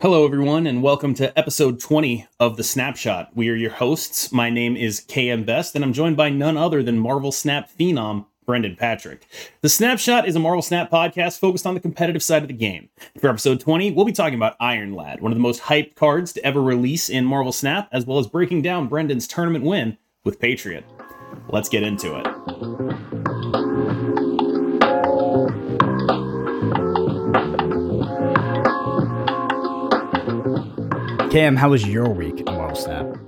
[0.00, 3.30] Hello, everyone, and welcome to episode 20 of The Snapshot.
[3.34, 4.30] We are your hosts.
[4.30, 8.26] My name is KM Best, and I'm joined by none other than Marvel Snap phenom
[8.46, 9.26] Brendan Patrick.
[9.60, 12.90] The Snapshot is a Marvel Snap podcast focused on the competitive side of the game.
[13.18, 16.32] For episode 20, we'll be talking about Iron Lad, one of the most hyped cards
[16.34, 20.38] to ever release in Marvel Snap, as well as breaking down Brendan's tournament win with
[20.38, 20.84] Patriot.
[21.48, 23.07] Let's get into it.
[31.30, 33.18] Cam, how was your week in Marvel Snap?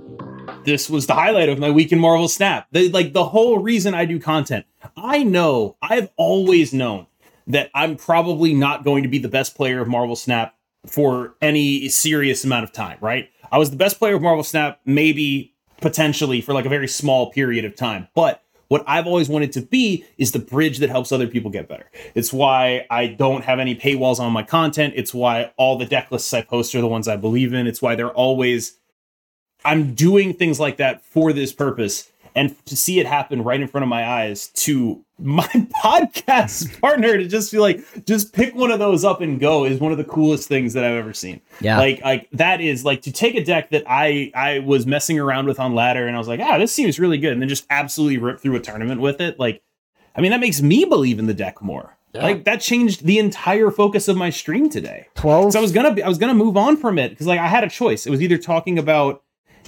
[0.63, 2.67] this was the highlight of my week in Marvel Snap.
[2.71, 4.65] The, like the whole reason I do content.
[4.95, 7.07] I know, I've always known
[7.47, 11.89] that I'm probably not going to be the best player of Marvel Snap for any
[11.89, 13.29] serious amount of time, right?
[13.51, 17.31] I was the best player of Marvel Snap maybe potentially for like a very small
[17.31, 21.11] period of time, but what I've always wanted to be is the bridge that helps
[21.11, 21.91] other people get better.
[22.15, 24.93] It's why I don't have any paywalls on my content.
[24.95, 27.67] It's why all the deck lists I post are the ones I believe in.
[27.67, 28.77] It's why they're always
[29.65, 32.10] I'm doing things like that for this purpose.
[32.35, 35.47] And to see it happen right in front of my eyes to my
[35.83, 39.79] podcast partner to just be like, just pick one of those up and go is
[39.79, 41.41] one of the coolest things that I've ever seen.
[41.59, 41.77] Yeah.
[41.77, 45.47] Like, like that is like to take a deck that I I was messing around
[45.47, 47.65] with on ladder and I was like, ah, this seems really good, and then just
[47.69, 49.39] absolutely rip through a tournament with it.
[49.39, 49.61] Like,
[50.15, 51.97] I mean, that makes me believe in the deck more.
[52.13, 52.23] Yeah.
[52.23, 55.07] Like that changed the entire focus of my stream today.
[55.15, 55.53] 12?
[55.53, 57.47] So I was gonna be, I was gonna move on from it because like I
[57.47, 58.05] had a choice.
[58.05, 59.23] It was either talking about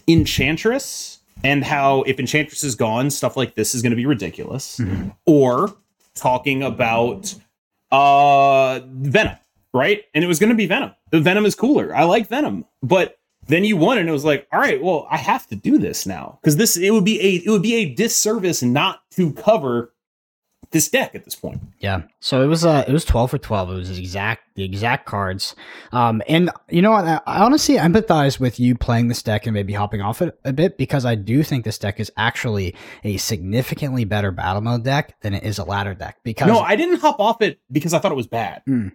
[0.07, 4.79] Enchantress and how if Enchantress is gone, stuff like this is gonna be ridiculous,
[5.25, 5.73] or
[6.15, 7.33] talking about
[7.91, 9.37] uh Venom,
[9.73, 10.03] right?
[10.13, 10.91] And it was gonna be Venom.
[11.11, 11.95] The Venom is cooler.
[11.95, 15.17] I like Venom, but then you won, and it was like, all right, well, I
[15.17, 17.93] have to do this now because this it would be a it would be a
[17.93, 19.93] disservice not to cover
[20.73, 21.61] this deck at this point.
[21.79, 22.01] Yeah.
[22.19, 23.69] So it was uh it was 12 for 12.
[23.71, 25.55] It was the exact the exact cards.
[25.93, 29.71] Um and you know what I, honestly empathize with you playing this deck and maybe
[29.71, 34.03] hopping off it a bit because I do think this deck is actually a significantly
[34.03, 37.19] better battle mode deck than it is a ladder deck because No, I didn't hop
[37.19, 38.63] off it because I thought it was bad.
[38.67, 38.91] Mm.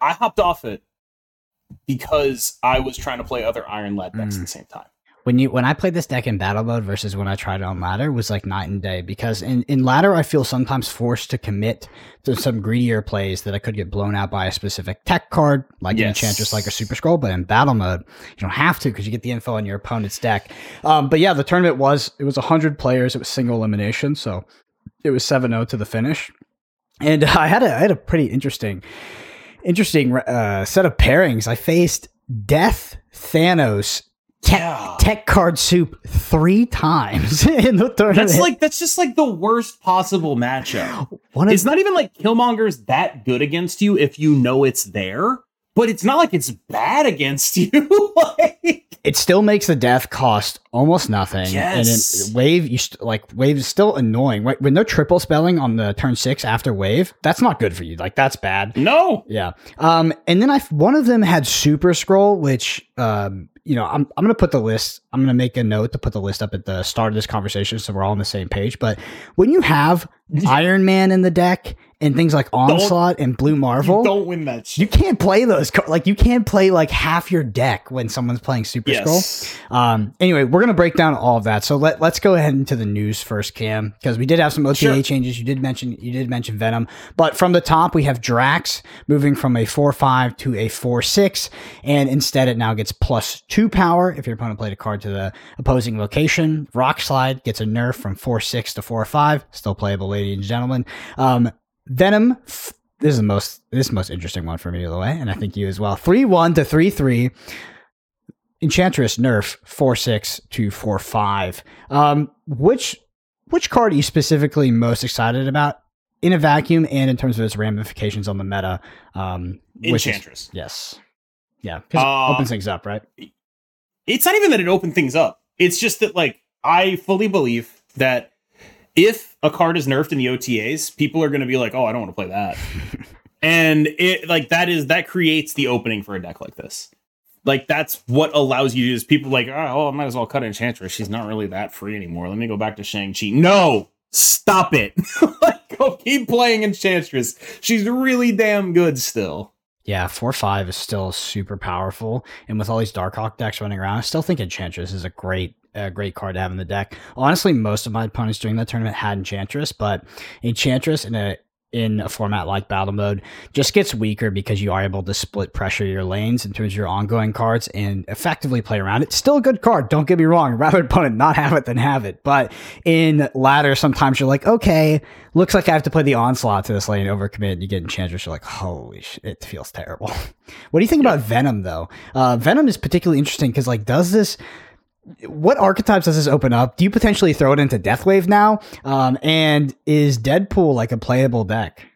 [0.00, 0.82] I hopped off it
[1.86, 4.38] because I was trying to play other Iron Lad decks Mm.
[4.38, 4.86] at the same time.
[5.28, 7.64] When you when I played this deck in battle mode versus when I tried it
[7.64, 11.28] on ladder was like night and day because in, in ladder I feel sometimes forced
[11.32, 11.86] to commit
[12.24, 15.64] to some greedier plays that I could get blown out by a specific tech card
[15.82, 16.08] like an Yes.
[16.22, 19.10] enchantress like a super scroll but in battle mode you don't have to because you
[19.12, 20.50] get the info on your opponent's deck.
[20.82, 24.46] Um, but yeah the tournament was it was 100 players it was single elimination so
[25.04, 26.32] it was 7-0 to the finish.
[27.02, 28.82] And I had a I had a pretty interesting
[29.62, 31.46] interesting uh, set of pairings.
[31.46, 32.08] I faced
[32.46, 34.04] Death Thanos
[34.42, 34.96] tech, Yeah.
[35.00, 38.28] tech card soup three times in the tournament.
[38.28, 41.18] That's like that's just like the worst possible matchup.
[41.50, 45.38] It's not even like Killmonger's that good against you if you know it's there,
[45.76, 47.70] but it's not like it's bad against you.
[48.16, 51.46] like, it still makes the death cost almost nothing.
[51.52, 52.26] Yes.
[52.26, 54.42] And wave, you st- like wave is still annoying.
[54.42, 54.60] Right?
[54.60, 57.94] When they're triple spelling on the turn six after wave, that's not good for you.
[57.96, 58.76] Like that's bad.
[58.76, 59.24] no.
[59.28, 59.52] Yeah.
[59.78, 64.08] Um, and then I one of them had super scroll, which um, you know, I'm
[64.16, 65.02] I'm gonna put the list.
[65.12, 67.26] I'm gonna make a note to put the list up at the start of this
[67.26, 68.78] conversation so we're all on the same page.
[68.78, 68.98] But
[69.34, 70.08] when you have
[70.46, 74.68] Iron Man in the deck and things like Onslaught and Blue Marvel, don't win that
[74.68, 74.78] shit.
[74.82, 75.72] you can't play those.
[75.88, 79.20] Like you can't play like half your deck when someone's playing Super Scroll.
[79.76, 81.64] Um, anyway, we're gonna break down all of that.
[81.64, 84.64] So let let's go ahead into the news first, Cam, because we did have some
[84.64, 85.02] OTA Sure.
[85.02, 85.40] changes.
[85.40, 89.34] You did mention you did mention Venom, but from the top we have Drax moving
[89.34, 91.50] from a four five to a four six,
[91.82, 95.08] and instead it now gets plus two power if your opponent played a card to
[95.10, 96.68] the opposing location.
[96.74, 100.44] Rock Slide gets a nerf from four six to four five, still playable, ladies and
[100.44, 100.86] gentlemen.
[101.16, 101.50] Um,
[101.86, 102.36] Venom.
[102.46, 104.98] f- This is the most this is the most interesting one for me, by the
[104.98, 105.94] way, and I think you as well.
[105.96, 107.30] Three one to three three.
[108.60, 111.62] Enchantress nerf four six to four five.
[111.90, 112.96] Um, which
[113.50, 115.76] which card are you specifically most excited about
[116.22, 118.80] in a vacuum and in terms of its ramifications on the meta?
[119.14, 120.50] Um, which is- Enchantress.
[120.52, 120.98] yes,
[121.62, 123.02] yeah, because Uh, it opens things up, right?
[124.08, 125.40] it's not even that it opened things up.
[125.58, 128.32] It's just that like I fully believe that
[128.98, 131.84] if a card is nerfed in the OTAs, people are going to be like, "Oh,
[131.84, 132.58] I don't want to play that,"
[133.42, 136.90] and it like that is that creates the opening for a deck like this.
[137.44, 140.42] Like that's what allows you to is people like, oh, I might as well cut
[140.42, 140.92] Enchantress.
[140.92, 142.28] She's not really that free anymore.
[142.28, 143.30] Let me go back to Shang Chi.
[143.30, 144.92] No, stop it.
[145.42, 147.38] like, go keep playing Enchantress.
[147.60, 149.54] She's really damn good still.
[149.84, 153.96] Yeah, four five is still super powerful, and with all these Darkhawk decks running around,
[153.96, 155.54] I still think Enchantress is a great,
[155.86, 156.96] a great card to have in the deck.
[157.16, 160.04] Honestly, most of my opponents during that tournament had Enchantress, but
[160.42, 161.36] Enchantress in a
[161.70, 163.20] in a format like battle mode
[163.52, 166.76] just gets weaker because you are able to split pressure your lanes in terms of
[166.76, 169.12] your ongoing cards and effectively play around it.
[169.12, 170.54] Still a good card, don't get me wrong.
[170.54, 172.22] Rather opponent not have it than have it.
[172.22, 172.52] But
[172.86, 175.02] in ladder, sometimes you're like, okay,
[175.34, 177.82] looks like I have to play the onslaught to this lane, overcommit, and you get
[177.82, 180.08] enchantress, you're like, holy shit, it feels terrible.
[180.70, 181.90] what do you think about Venom though?
[182.14, 184.38] Uh, Venom is particularly interesting because like does this
[185.26, 186.76] what archetypes does this open up?
[186.76, 188.60] Do you potentially throw it into Deathwave now?
[188.84, 191.86] Um, and is Deadpool like a playable deck?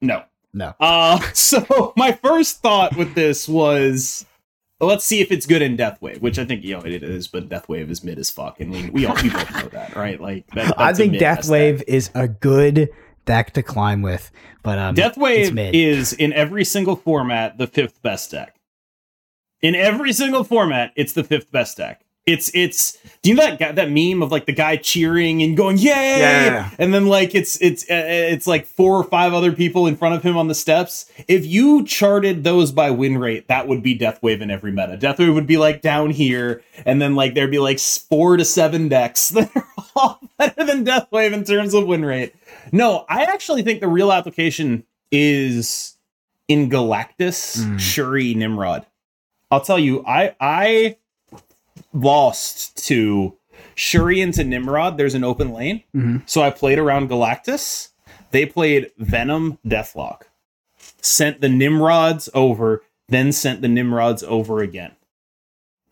[0.00, 0.24] No.
[0.52, 0.74] No.
[0.80, 4.24] Uh, so my first thought with this was
[4.80, 7.48] let's see if it's good in Deathwave, which I think you know it is, but
[7.48, 10.20] Deathwave is mid as fuck, and we we all we both know that, right?
[10.20, 12.90] Like that, I think Deathwave is a good
[13.24, 14.30] deck to climb with,
[14.62, 18.56] but um, Deathwave is in every single format the fifth best deck.
[19.62, 22.05] In every single format, it's the fifth best deck.
[22.26, 25.56] It's it's do you know that guy, that meme of like the guy cheering and
[25.56, 26.70] going yay Yeah.
[26.76, 30.16] and then like it's it's uh, it's like four or five other people in front
[30.16, 31.08] of him on the steps.
[31.28, 34.98] If you charted those by win rate, that would be Deathwave in every meta.
[35.00, 38.88] Deathwave would be like down here, and then like there'd be like four to seven
[38.88, 42.34] decks that are all better than Deathwave in terms of win rate.
[42.72, 44.82] No, I actually think the real application
[45.12, 45.96] is
[46.48, 47.78] in Galactus, Mm.
[47.78, 48.84] Shuri, Nimrod.
[49.52, 50.96] I'll tell you, I I
[51.96, 53.36] lost to
[53.74, 54.96] Shuri to Nimrod.
[54.98, 55.82] There's an open lane.
[55.94, 56.28] Mhm.
[56.28, 57.88] So I played around Galactus.
[58.30, 60.22] They played Venom Deathlok.
[61.00, 64.92] Sent the Nimrods over, then sent the Nimrods over again.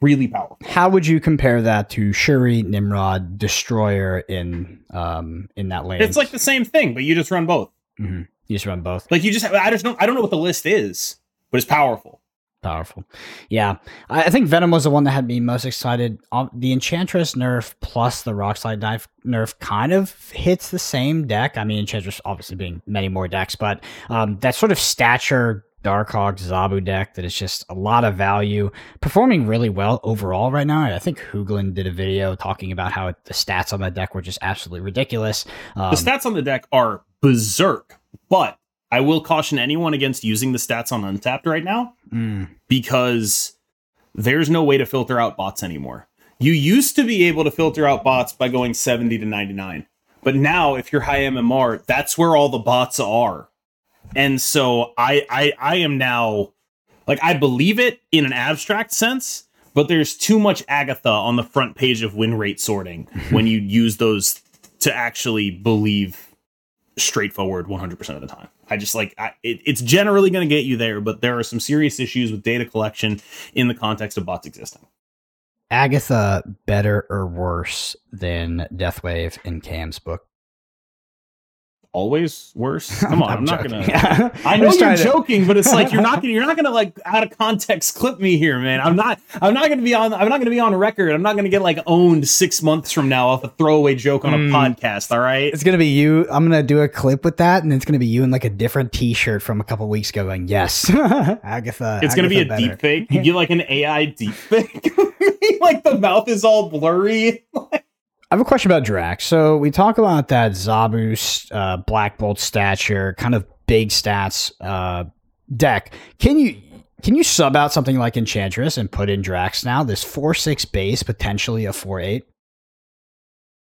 [0.00, 0.58] Really powerful.
[0.66, 6.02] How would you compare that to Shuri, Nimrod, Destroyer in um in that lane?
[6.02, 7.70] It's like the same thing, but you just run both.
[8.00, 8.26] Mhm.
[8.46, 9.10] you just run both.
[9.10, 11.16] Like you just have, I just don't I don't know what the list is,
[11.50, 12.20] but it's powerful.
[12.64, 13.04] Powerful.
[13.50, 13.76] Yeah.
[14.08, 16.18] I, I think Venom was the one that had me most excited.
[16.32, 21.58] Um, the Enchantress nerf plus the Rockslide Dive nerf kind of hits the same deck.
[21.58, 26.38] I mean, Enchantress obviously being many more decks, but um, that sort of stature Darkhawk
[26.38, 28.70] Zabu deck that is just a lot of value,
[29.02, 30.82] performing really well overall right now.
[30.84, 34.14] I think Hooglin did a video talking about how it, the stats on that deck
[34.14, 35.44] were just absolutely ridiculous.
[35.76, 38.00] Um, The stats on the deck are berserk,
[38.30, 38.58] but
[38.90, 43.56] I will caution anyone against using the stats on Untapped right now mm, because
[44.14, 46.08] there's no way to filter out bots anymore.
[46.38, 49.86] You used to be able to filter out bots by going 70 to 99.
[50.22, 53.48] But now if you're high MMR, that's where all the bots are.
[54.16, 56.52] And so I I I am now
[57.06, 59.44] like I believe it in an abstract sense,
[59.74, 63.58] but there's too much Agatha on the front page of win rate sorting when you
[63.58, 64.40] use those
[64.80, 66.34] to actually believe
[66.96, 68.48] straightforward 100% of the time.
[68.68, 71.42] I just like I, it, it's generally going to get you there, but there are
[71.42, 73.20] some serious issues with data collection
[73.54, 74.86] in the context of bots existing.
[75.70, 80.26] Agatha better or worse than Deathwave in Cam's book?
[81.94, 83.00] Always worse.
[83.04, 83.70] Come on, I'm, not joking.
[83.86, 84.32] gonna.
[84.44, 86.98] I know you're to- joking, but it's like you're not gonna you're not gonna like
[87.04, 88.80] out of context clip me here, man.
[88.80, 91.12] I'm not I'm not gonna be on I'm not gonna be on record.
[91.12, 94.34] I'm not gonna get like owned six months from now off a throwaway joke on
[94.34, 94.50] a Mm.
[94.50, 95.12] podcast.
[95.12, 95.52] All right.
[95.54, 96.26] It's gonna be you.
[96.30, 98.50] I'm gonna do a clip with that, and it's gonna be you in like a
[98.50, 102.54] different T-shirt from a couple weeks ago, going, "Yes, Agatha." It's gonna be a Agatha
[102.56, 103.06] better." deep fake.
[103.12, 104.90] You get like an AI deep fake.
[105.60, 107.44] like the mouth is all blurry.
[108.34, 109.24] I have a question about Drax.
[109.24, 115.04] So we talk about that Zabu uh, Black Bolt stature, kind of big stats uh,
[115.56, 115.94] deck.
[116.18, 116.60] Can you
[117.00, 119.84] can you sub out something like Enchantress and put in Drax now?
[119.84, 122.24] This four six base, potentially a four eight.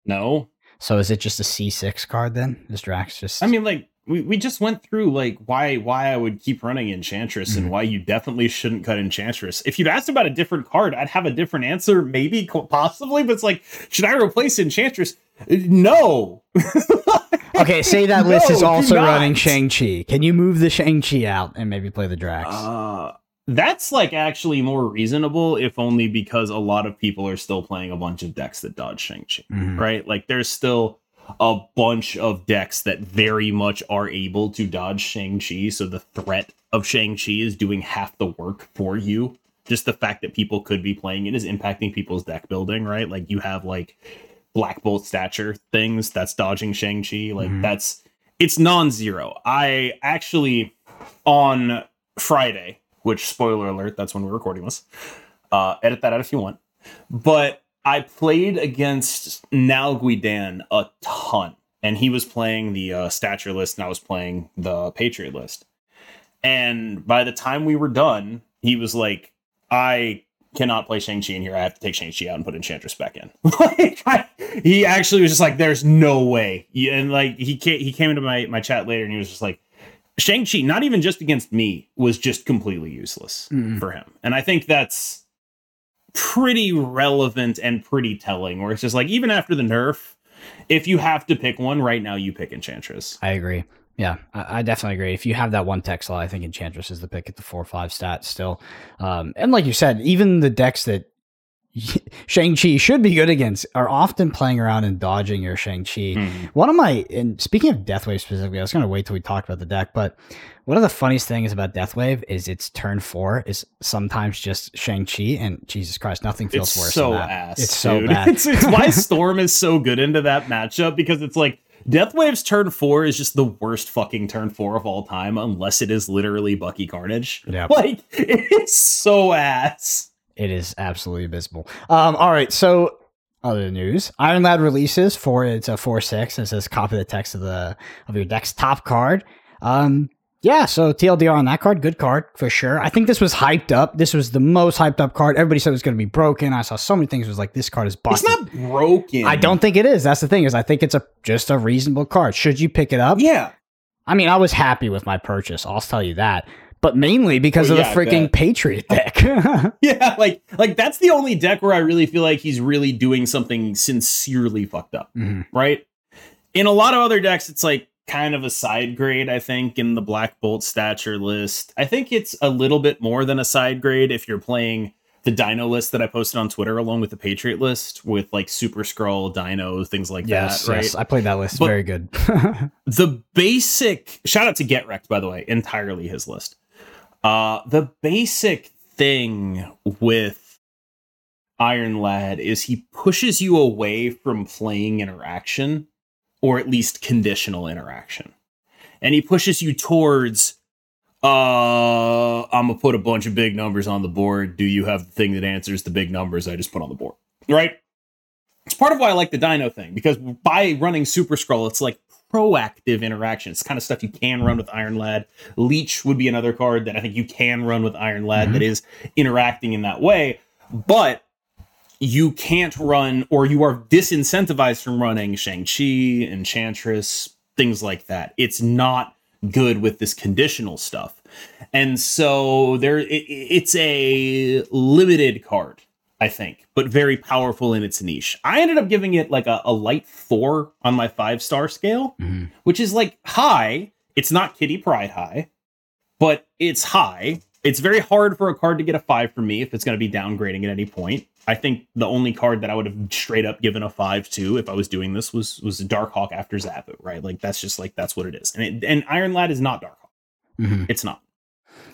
[0.04, 0.50] No,
[0.80, 2.66] So is it just a C six card then?
[2.70, 3.44] Is Drax just?
[3.44, 6.90] I mean, like we, we just went through like why why I would keep running
[6.92, 7.70] Enchantress and Mhm.
[7.70, 9.64] why you definitely shouldn't cut Enchantress.
[9.66, 13.24] If you'd asked about a different card, I'd have a different answer, maybe possibly.
[13.24, 15.16] But it's like, should I replace Enchantress?
[15.50, 16.44] No.
[17.56, 20.06] okay, say that list is also running Shang Chi.
[20.08, 22.50] Can you move the Shang Chi out and maybe play the Drax?
[22.50, 23.14] Uh,
[23.48, 27.92] that's like actually more reasonable, if only because a lot of people are still playing
[27.92, 29.44] a bunch of decks that dodge Shang-Chi.
[29.52, 29.80] Mhm.
[29.80, 30.08] right?
[30.08, 31.00] Like there's still
[31.39, 35.70] a bunch of decks that very much are able to dodge Shang-Chi.
[35.70, 39.38] So the threat of Shang-Chi is doing half the work for you.
[39.65, 43.10] Just the fact that people could be playing it is impacting people's deck building, right?
[43.10, 43.98] Like you have like
[44.53, 47.32] Black Bolt stature things that's dodging Shang-Chi.
[47.34, 47.62] Like Mhm.
[47.62, 48.03] that's
[48.39, 49.36] it's non-zero.
[49.46, 50.75] I actually
[51.25, 51.84] on
[52.20, 54.84] Friday, which spoiler alert, that's when we're recording this.
[55.51, 56.58] Uh edit that out if you want.
[57.10, 63.54] But I played against Nal Guidan a ton, and he was playing the uh, stature
[63.54, 65.65] list, and I was playing the Patriot list.
[66.44, 69.32] And by the time we were done, he was like,
[69.72, 70.24] "I
[70.56, 71.56] cannot play Shang Chi in here.
[71.56, 73.30] I have to take Shang Chi out and put Enchantress back in.
[73.60, 74.27] like I,
[74.63, 78.22] he actually was just like, "There's no way." And like he came, he came into
[78.22, 79.60] my my chat later and he was just like,
[80.18, 83.80] "Shang Chi, not even just against me, was just completely useless Mm.
[83.80, 85.24] for him." And I think that's
[86.15, 88.62] pretty relevant and pretty telling.
[88.62, 90.15] Where it's just like, even after the nerf,
[90.69, 93.19] if you have to pick one right now, you pick Enchantress.
[93.22, 93.65] I agree.
[93.98, 95.13] Yeah, I, I definitely agree.
[95.13, 97.43] If you have that one tech slot, I think Enchantress is the pick at the
[97.43, 98.62] four five stat still.
[99.00, 101.12] Um, and like you said, even the decks that
[102.27, 106.01] Shang-Chi should be good against are often playing around and dodging your Shang-Chi.
[106.15, 106.50] Mhm.
[106.53, 109.20] One of my, and speaking of Deathwave specifically, I was going to wait till we
[109.20, 110.17] talked about the deck, but
[110.63, 115.24] one of the funniest things about Deathwave is its turn four is sometimes just Shang-Chi,
[115.39, 117.29] and Jesus Christ, nothing feels it's worse so than that.
[117.29, 117.60] ass.
[117.60, 118.10] It's so dude.
[118.10, 118.27] bad.
[118.36, 122.72] It's, it's why Storm is so good into that matchup because it's like Deathwave's turn
[122.72, 126.55] four is just the worst fucking turn four of all time, unless it is literally
[126.55, 127.44] Bucky Carnage.
[127.48, 127.70] Yep.
[127.70, 130.10] Like it's so ass.
[130.36, 131.68] It is absolutely abysmal.
[131.89, 132.98] Um, all right, so
[133.44, 136.38] other news: Iron Lad releases for it's a four six.
[136.39, 137.77] It says copy the text of the
[138.08, 139.24] of your deck's top card.
[139.62, 140.10] Um,
[140.46, 142.80] yeah, so TLDR on that card, good card for sure.
[142.80, 143.98] I think this was hyped up.
[143.98, 145.38] This was the most hyped up card.
[145.38, 146.54] Everybody said it was going to be broken.
[146.54, 147.25] I saw so many things.
[147.25, 148.20] It was like this card is broken.
[148.20, 149.25] It's not broken.
[149.25, 150.04] I don't think it is.
[150.04, 152.36] That's the thing is I think it's a just a reasonable card.
[152.36, 153.20] Should you pick it up?
[153.20, 153.54] Yeah.
[154.06, 155.65] I mean, I was happy with my purchase.
[155.65, 156.48] I'll tell you that.
[156.86, 158.32] But mainly because Well, of yeah, the freaking.
[158.32, 159.18] Patriot deck.
[159.82, 163.25] Yeah, like like that's the only deck where I really feel like he's really doing
[163.25, 165.10] something sincerely fucked up.
[165.18, 165.48] Mhm.
[165.51, 165.86] right?
[166.54, 169.80] In a lot of other decks, it's like kind of a side grade, I think,
[169.80, 171.74] in the Black Bolt stature list.
[171.75, 175.32] I think it's a little bit more than a side grade if you're playing the
[175.32, 178.84] Dino list that I posted on Twitter along with the Patriot list with like Super
[178.84, 180.84] Scroll, Dino, things like Yes, that, right?
[180.84, 181.58] yes, I played that list.
[181.58, 182.10] But- Very good.
[182.86, 186.58] the basic shout out to Get Wrecked, by the way, entirely his list.
[187.25, 189.65] Uh the basic thing
[190.00, 190.60] with
[191.58, 195.88] Iron Lad is he pushes you away from playing interaction,
[196.44, 198.34] or at least conditional interaction.
[199.01, 200.60] And he pushes you towards
[201.24, 204.55] uh I'm gonna put a bunch of big numbers on the board.
[204.55, 206.96] Do you have the thing that answers the big numbers I just put on the
[206.96, 207.15] board?
[207.50, 207.79] Right?
[208.67, 211.82] It's part of why I like the Dino thing because by running Super Scroll, it's
[211.82, 211.98] like
[212.34, 213.51] proactive interaction.
[213.51, 215.25] It's kind of stuff you can run with Iron Lad.
[215.55, 218.53] Leech would be another card that I think you can run with Iron Lad Mhm.
[218.53, 218.82] that is
[219.15, 220.39] interacting in that way,
[220.72, 221.24] but
[222.00, 228.34] you can't run or you are disincentivized from running Shang-Chi, Enchantress, things like that.
[228.38, 229.15] It's not
[229.51, 231.22] good with this conditional stuff.
[231.72, 235.84] And so there it, it's a limited card,
[236.25, 238.39] I think, but very powerful in its niche.
[238.44, 242.15] I ended up giving it like a, a light four on my five star scale,
[242.20, 242.50] Mhm.
[242.63, 243.91] which is like high.
[244.15, 245.50] It's not Kitty Pryde high,
[246.20, 247.41] but it's high.
[247.63, 249.98] It's very hard for a card to get a five for me if it's going
[249.98, 251.27] to be downgrading at any point.
[251.48, 254.58] I think the only card that I would have straight up given a five to
[254.58, 257.24] if I was doing this was was Darkhawk after Zabu, right?
[257.24, 258.51] Like that's just like that's what it is.
[258.55, 260.10] And it, and Iron Lad is not Darkhawk.
[260.60, 260.86] Mhm.
[260.89, 261.22] It's not.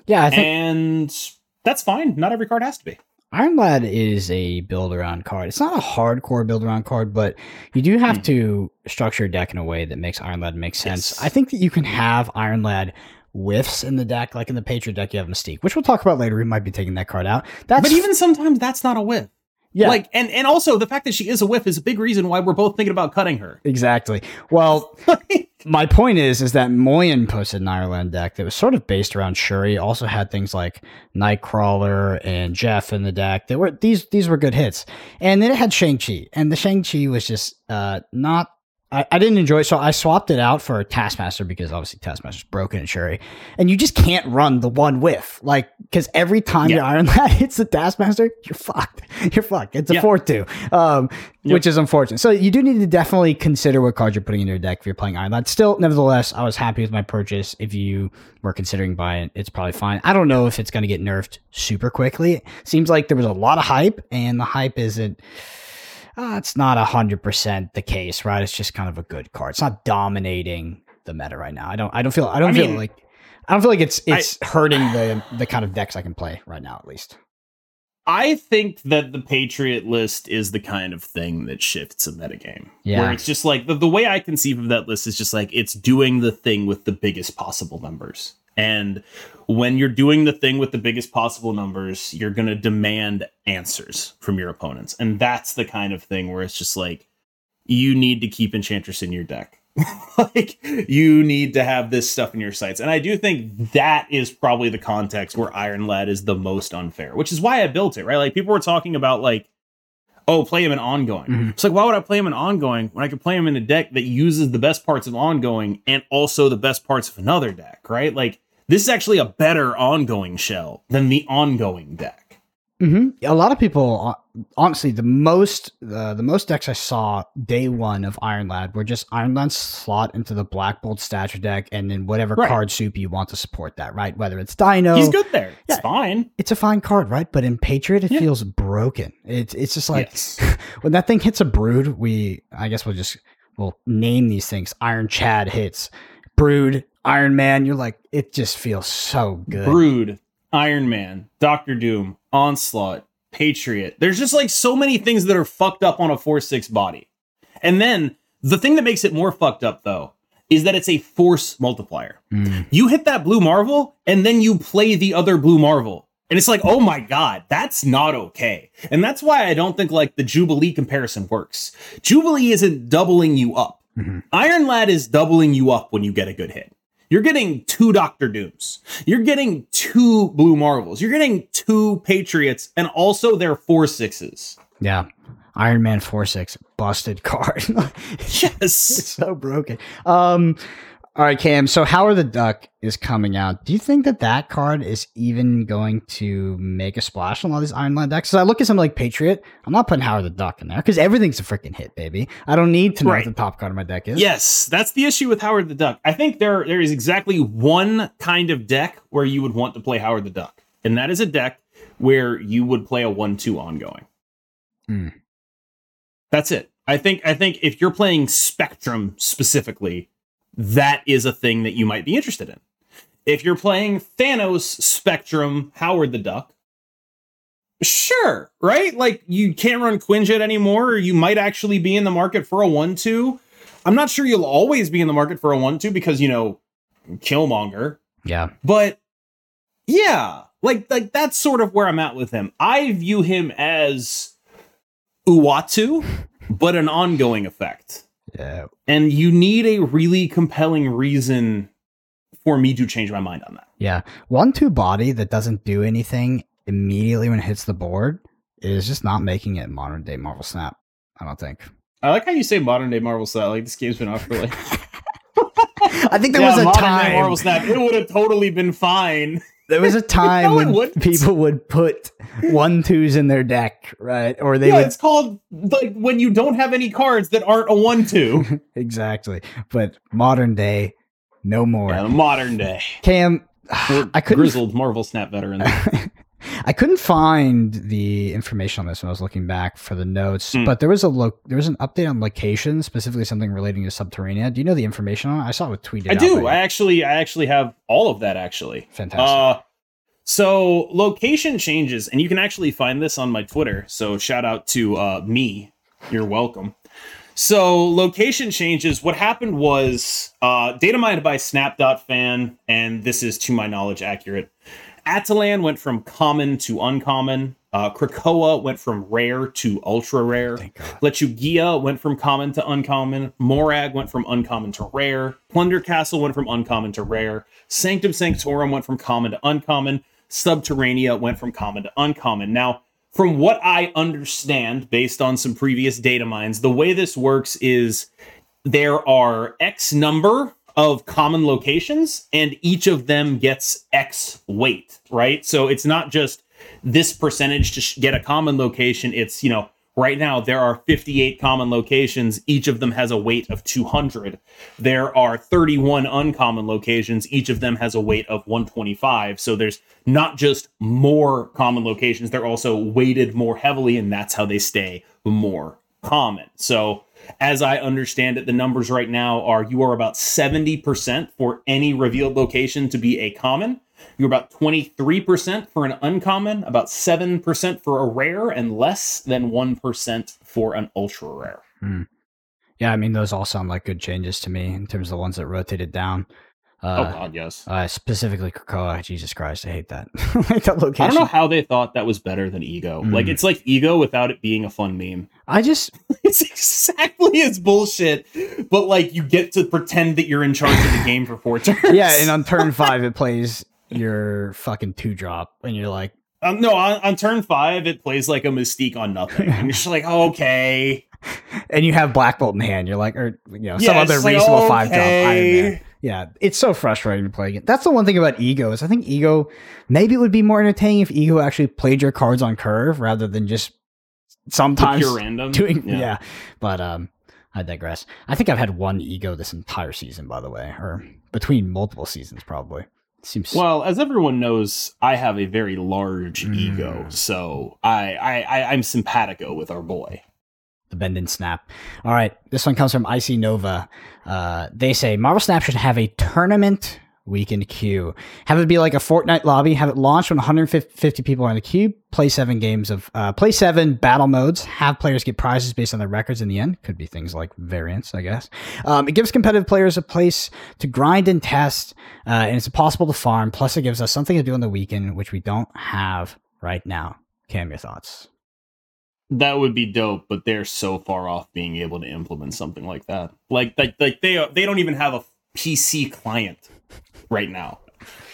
[0.07, 1.19] Yeah, I think And
[1.65, 2.15] that's fine.
[2.15, 2.97] Not every card has to be.
[3.33, 5.47] Iron Lad is a build around card.
[5.47, 7.35] It's not a hardcore build around card, but
[7.73, 8.21] you do have Hmm.
[8.23, 11.11] to structure a deck in a way that makes Iron Lad make sense.
[11.11, 11.23] Yes.
[11.23, 12.91] I think that you can have Iron Lad
[13.33, 16.01] whiffs in the deck, like in the Patriot deck, you have Mystique, which we'll talk
[16.01, 16.35] about later.
[16.35, 17.45] We might be taking that card out.
[17.67, 19.27] That's but even sometimes that's not a whiff.
[19.71, 21.99] yeah, Like and and also the fact that she is a whiff is a big
[21.99, 23.61] reason why we're both thinking about cutting her.
[23.63, 24.21] exactly.
[24.49, 24.99] Well,
[25.65, 28.87] my point is, is that Moyen posted an Iron Lad deck that was sort of
[28.87, 29.77] based around Shuri.
[29.77, 30.83] Also had things like
[31.15, 33.47] Nightcrawler and Jeff in the deck.
[33.47, 34.85] That were these these were good hits,
[35.19, 38.49] and then it had Shang Chi, and the Shang Chi was just uh, not.
[38.91, 41.99] I, I didn't enjoy it, so I swapped it out for a Taskmaster because obviously
[41.99, 43.19] Taskmaster's broken in Shuri,
[43.57, 46.77] and you just can't run the one whiff, like because every time Yeah.
[46.77, 49.01] your Iron Lad hits the Taskmaster, you're fucked.
[49.35, 49.75] You're fucked.
[49.75, 50.01] It's a Yeah.
[50.01, 51.09] four two, um,
[51.43, 51.53] Yep.
[51.53, 52.17] which is unfortunate.
[52.19, 54.85] So you do need to definitely consider what cards you're putting in your deck if
[54.85, 55.47] you're playing Iron Lad.
[55.47, 57.55] Still, nevertheless, I was happy with my purchase.
[57.59, 58.09] If you
[58.41, 60.01] were considering buying it, it's probably fine.
[60.03, 62.35] I don't know if it's going to get nerfed super quickly.
[62.35, 65.19] It Seems like there was a lot of hype, and the hype isn't.
[66.21, 68.43] Uh, it's not hundred percent the case, right?
[68.43, 69.51] It's just kind of a good card.
[69.51, 71.67] It's not dominating the meta right now.
[71.69, 71.93] I don't.
[71.95, 72.25] I don't feel.
[72.27, 72.91] I don't I feel mean- like.
[73.47, 76.13] I don't feel like it's I- it's hurting the the kind of decks I can
[76.13, 77.17] play right now, at least.
[78.07, 82.69] I think that the Patriot list is the kind of thing that shifts a metagame.
[82.83, 83.01] Yeah.
[83.01, 85.49] Where it's just like the, the way I conceive of that list is just like
[85.53, 88.33] it's doing the thing with the biggest possible numbers.
[88.61, 89.03] And
[89.47, 94.13] when you're doing the thing with the biggest possible numbers, you're going to demand answers
[94.19, 94.95] from your opponents.
[94.99, 97.07] And that's the kind of thing where it's just like
[97.65, 99.57] you need to keep Enchantress in your deck.
[100.17, 102.79] like you need to have this stuff in your sights.
[102.79, 106.73] And I do think that is probably the context where Iron Lad is the most
[106.73, 108.17] unfair, which is why I built it, right?
[108.17, 109.47] Like people were talking about like,
[110.27, 111.25] oh, play him in ongoing.
[111.25, 111.49] Mhm.
[111.51, 113.55] It's like, why would I play him in ongoing when I could play him in
[113.55, 117.17] a deck that uses the best parts of ongoing and also the best parts of
[117.17, 118.13] another deck, right?
[118.13, 118.39] Like
[118.71, 122.39] this is actually a better ongoing shell than the ongoing deck.
[122.79, 127.23] hmm A lot of people, uh, honestly, the most uh, the most decks I saw
[127.45, 131.37] day one of Iron Lad were just Iron Lad slot into the Black Bolt stature
[131.37, 132.47] deck, and then whatever Right.
[132.47, 134.17] card soup you want to support that, right?
[134.17, 135.49] Whether it's Dino, He's good there.
[135.67, 135.81] It's Yeah.
[135.81, 136.31] fine.
[136.39, 137.31] it's a fine card, right?
[137.31, 138.19] But in Patriot, it Yeah.
[138.19, 139.11] feels broken.
[139.25, 140.39] It's it's just like yes.
[140.81, 143.17] when that thing hits a brood, we I guess we'll just
[143.57, 144.73] we'll name these things.
[144.81, 145.91] Iron Chad hits
[146.35, 147.65] brood, Iron Man.
[147.65, 149.65] You're like, it just feels so good.
[149.65, 150.19] Brood,
[150.51, 153.95] Iron Man, Doctor Doom, Onslaught, Patriot.
[153.99, 157.07] There's just like so many things that are fucked up on a 4 6 body.
[157.61, 160.13] And then the thing that makes it more fucked up, though,
[160.49, 162.19] is that it's a force multiplier.
[162.31, 162.65] Mm.
[162.71, 166.09] You hit that blue Marvel, and then you play the other blue Marvel.
[166.29, 168.71] And it's like, oh my God, that's not okay.
[168.89, 171.73] And that's why I don't think like the Jubilee comparison works.
[172.01, 173.81] Jubilee isn't doubling you up.
[173.97, 174.23] Mhm.
[174.31, 176.73] Iron Lad is doubling you up when you get a good hit.
[177.11, 178.79] You're getting two Doctor Dooms.
[179.05, 181.01] You're getting two Blue Marvels.
[181.01, 184.57] You're getting two Patriots and also their four sixes.
[184.79, 185.07] Yeah.
[185.53, 187.65] Iron Man 4 6, busted card.
[187.67, 188.73] it's Yes.
[188.73, 189.77] so broken.
[190.05, 190.55] Um,
[191.15, 191.67] all right, Cam.
[191.67, 193.65] So Howard the Duck is coming out.
[193.65, 197.59] Do you think that that card is even going to make a splash on all
[197.59, 198.29] these Iron decks?
[198.29, 199.43] Because I look at something like Patriot.
[199.65, 202.29] I'm not putting Howard the Duck in there because everything's a freaking hit, baby.
[202.47, 203.25] I don't need to know Right.
[203.25, 204.21] what the top card of my deck is.
[204.21, 205.99] Yes, that's the issue with Howard the Duck.
[206.05, 209.79] I think there there is exactly one kind of deck where you would want to
[209.81, 211.59] play Howard the Duck, and that is a deck
[211.97, 214.05] where you would play a one-two ongoing.
[214.87, 215.09] Hmm.
[216.31, 216.71] That's it.
[216.87, 220.09] I think I think if you're playing Spectrum specifically,
[220.61, 222.59] that is a thing that you might be interested in.
[223.25, 226.53] If you're playing Thanos Spectrum Howard the Duck,
[227.83, 228.95] sure, right?
[228.95, 232.61] Like you can't run Quinjet anymore, or you might actually be in the market for
[232.61, 233.39] a one-two.
[233.85, 236.59] I'm not sure you'll always be in the market for a one-two because you know
[237.13, 238.49] Killmonger, Yeah.
[238.63, 238.99] but
[239.87, 242.51] yeah, like like that's sort of where I'm at with him.
[242.59, 244.33] I view him as
[245.27, 246.05] Uatu,
[246.49, 248.03] but an ongoing effect.
[248.41, 248.65] Yeah.
[248.87, 251.69] And you need a really compelling reason
[252.43, 253.67] for me to change my mind on that.
[253.77, 254.01] Yeah.
[254.27, 258.19] One two body that doesn't do anything immediately when it hits the board
[258.61, 260.77] is just not making it modern day Marvel Snap.
[261.19, 261.61] I don't think.
[262.03, 263.49] I like how you say modern day Marvel Snap.
[263.49, 264.53] Like this game's been out for like
[266.11, 267.13] I think there Yeah, was a time.
[267.13, 267.63] Marvel Snap.
[267.65, 269.41] It would have totally been fine.
[269.71, 272.11] There was a time No, it when people would put
[272.43, 274.35] one twos in their deck, right?
[274.41, 277.69] Or they yeah, would it's called like when you don't have any cards that aren't
[277.69, 278.61] a one-two.
[278.75, 279.41] exactly.
[279.69, 280.93] But modern day,
[281.43, 281.89] no more.
[281.91, 282.81] yeah, modern day.
[283.01, 283.47] Cam,
[283.89, 284.41] We're I couldn't.
[284.41, 285.63] grizzled Marvel Snap veterans.
[286.65, 290.53] I couldn't find the information on this when I was looking back for the notes,
[290.53, 290.65] Hmm.
[290.65, 293.89] but there was a lo- there was an update on location, specifically something relating to
[293.89, 294.53] Subterranea.
[294.53, 295.47] Do you know the information on it?
[295.47, 296.09] I saw it was tweeted.
[296.09, 296.47] I out do.
[296.47, 298.37] I actually, I actually have all of that.
[298.37, 299.19] Actually, Fantastic.
[299.19, 299.61] Uh,
[300.23, 303.85] so location changes, and you can actually find this on my Twitter.
[303.87, 305.71] So shout out to uh, me.
[306.11, 306.75] You're welcome.
[307.33, 309.01] So location changes.
[309.01, 314.51] What happened was uh, data mined by Snap.fan, and this is to my knowledge accurate.
[315.11, 317.57] Attilan went from common to uncommon.
[317.73, 320.55] Uh, Krakoa went from rare to ultra rare.
[321.01, 323.33] Lechuguilla went from common to uncommon.
[323.37, 325.35] Morag went from uncommon to rare.
[325.49, 327.45] Plunder Castle went from uncommon to rare.
[327.67, 330.01] Sanctum Sanctorum went from common to uncommon.
[330.29, 332.53] Subterranea went from common to uncommon.
[332.53, 337.57] Now, from what I understand, based on some previous data mines, the way this works
[337.57, 338.07] is
[338.63, 345.45] there are X number of common locations, and each of them gets X weight, right?
[345.45, 346.43] So it's not just
[346.83, 349.13] this percentage to sh- get a common location.
[349.13, 352.41] It's, you know, right now there are 58 common locations.
[352.47, 354.39] Each of them has a weight of 200.
[354.79, 357.31] There are 31 uncommon locations.
[357.31, 359.39] Each of them has a weight of 125.
[359.39, 364.45] So there's not just more common locations, they're also weighted more heavily, and that's how
[364.45, 366.49] they stay more common.
[366.55, 367.03] So
[367.39, 371.93] as I understand it, the numbers right now are you are about 70% for any
[371.93, 373.81] revealed location to be a common.
[374.17, 380.37] You're about 23% for an uncommon, about 7% for a rare, and less than 1%
[380.43, 381.61] for an ultra rare.
[381.79, 382.03] Hmm.
[382.79, 385.17] Yeah, I mean those all sound like good changes to me in terms of the
[385.17, 386.25] ones that rotated down.
[386.83, 387.63] Oh Uh, God, yes.
[387.67, 389.03] uh, specifically Krakoa.
[389.03, 390.07] Jesus Christ, I hate that.
[390.15, 391.03] I that location.
[391.03, 393.01] I don't know how they thought that was better than ego.
[393.05, 393.29] Like Mm.
[393.29, 395.29] it's like ego without it being a fun meme.
[395.47, 395.91] I just
[396.23, 398.25] It's exactly as bullshit,
[398.69, 401.59] but like you get to pretend that you're in charge of the game for four
[401.59, 401.79] turns.
[401.93, 406.61] yeah, and on turn five it plays your fucking two drop, and you're like, um,
[406.61, 409.85] no, on, on turn five it plays like a mystique on nothing, and you're just
[409.87, 411.05] like, okay,
[411.69, 412.87] and you have Black Bolt in hand.
[412.87, 415.51] You're like, or you know, some Yeah, other it's like, reasonable five drop Iron.
[415.51, 415.81] Man.
[416.01, 417.63] Yeah, it's so frustrating to play again.
[417.65, 419.49] That's the one thing about Ego is I think Ego
[419.87, 423.27] maybe it would be more entertaining if Ego actually played your cards on curve rather
[423.27, 423.73] than just
[424.49, 425.51] sometimes random.
[425.51, 426.17] doing yeah.
[426.59, 427.09] But um,
[427.53, 428.05] I digress.
[428.27, 432.05] I think I've had one Ego this entire season, by the way, or between multiple
[432.05, 432.85] seasons probably.
[433.23, 436.55] Seems Well, as everyone knows, I have a very large Mm.
[436.55, 440.23] ego, so I, I, I I'm simpatico with our boy.
[440.91, 441.69] The bend and snap.
[442.05, 443.89] All right, this one comes from Icy Nova.
[444.25, 448.15] Uh, they say Marvel Snap should have a tournament weekend queue.
[448.45, 449.73] Have it be like a Fortnite lobby.
[449.73, 451.93] Have it launch when 150 people are in the queue.
[452.11, 454.65] Play seven games of uh, play seven battle modes.
[454.65, 456.81] Have players get prizes based on their records in the end.
[456.83, 458.49] Could be things like variants, I guess.
[458.85, 460.49] Um, it gives competitive players a place
[460.79, 461.93] to grind and test,
[462.27, 463.51] uh, and it's possible to farm.
[463.51, 466.85] Plus, it gives us something to do on the weekend, which we don't have right
[466.85, 467.15] now.
[467.47, 468.27] Cam, your thoughts?
[469.31, 473.05] That would be dope, but they're so far off being able to implement something like
[473.07, 473.33] that.
[473.49, 475.23] Like, like, like they are, they don't even have a
[475.55, 476.69] PC client
[477.29, 477.79] right now.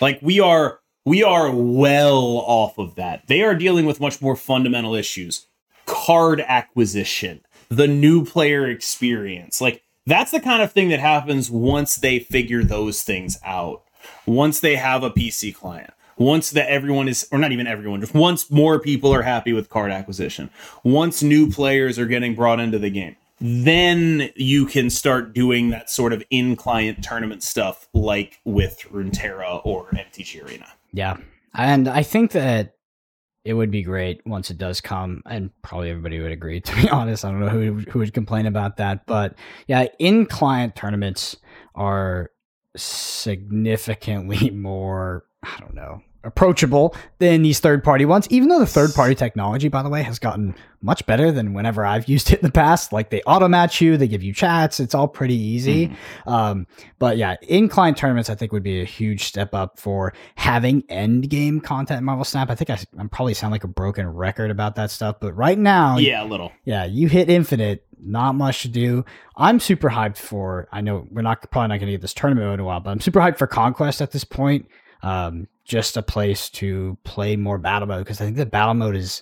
[0.01, 3.27] Like we are we are well off of that.
[3.27, 5.47] They are dealing with much more fundamental issues.
[5.85, 9.61] Card acquisition, the new player experience.
[9.61, 13.83] Like that's the kind of thing that happens once they figure those things out.
[14.25, 15.93] Once they have a PC client.
[16.17, 19.69] Once that everyone is or not even everyone, just once more people are happy with
[19.69, 20.49] card acquisition.
[20.83, 25.89] Once new players are getting brought into the game then you can start doing that
[25.89, 30.65] sort of in client tournament stuff like with Runeterra or MTG Arena.
[30.91, 31.17] Yeah.
[31.53, 32.75] And I think that
[33.43, 36.89] it would be great once it does come, and probably everybody would agree, to be
[36.89, 37.23] honest.
[37.23, 39.05] I don't know who, who would complain about that.
[39.05, 39.35] But
[39.67, 41.37] yeah, in client tournaments
[41.75, 42.31] are
[42.75, 45.25] significantly more,
[45.55, 48.27] I don't know, approachable than these third party ones.
[48.29, 51.85] Even though the third party technology, by the way, has gotten much better than whenever
[51.85, 52.91] I've used it in the past.
[52.91, 55.95] Like they auto match you, they give you chats, it's all pretty easy.
[56.25, 56.67] Um,
[56.99, 60.83] but yeah, in client tournaments, I think would be a huge step up for having
[60.89, 62.49] end game content in Marvel Snap.
[62.49, 65.57] I think I, I'm probably sound like a broken record about that stuff, but right
[65.57, 66.51] now, Yeah, a little.
[66.65, 69.03] yeah, you hit infinite, not much to do.
[69.35, 70.67] I'm super hyped for.
[70.71, 72.91] I know we're not probably not going to get this tournament in a while, but
[72.91, 74.67] I'm super hyped for Conquest at this point.
[75.03, 78.95] Um, just a place to play more battle mode because I think the battle mode
[78.95, 79.21] is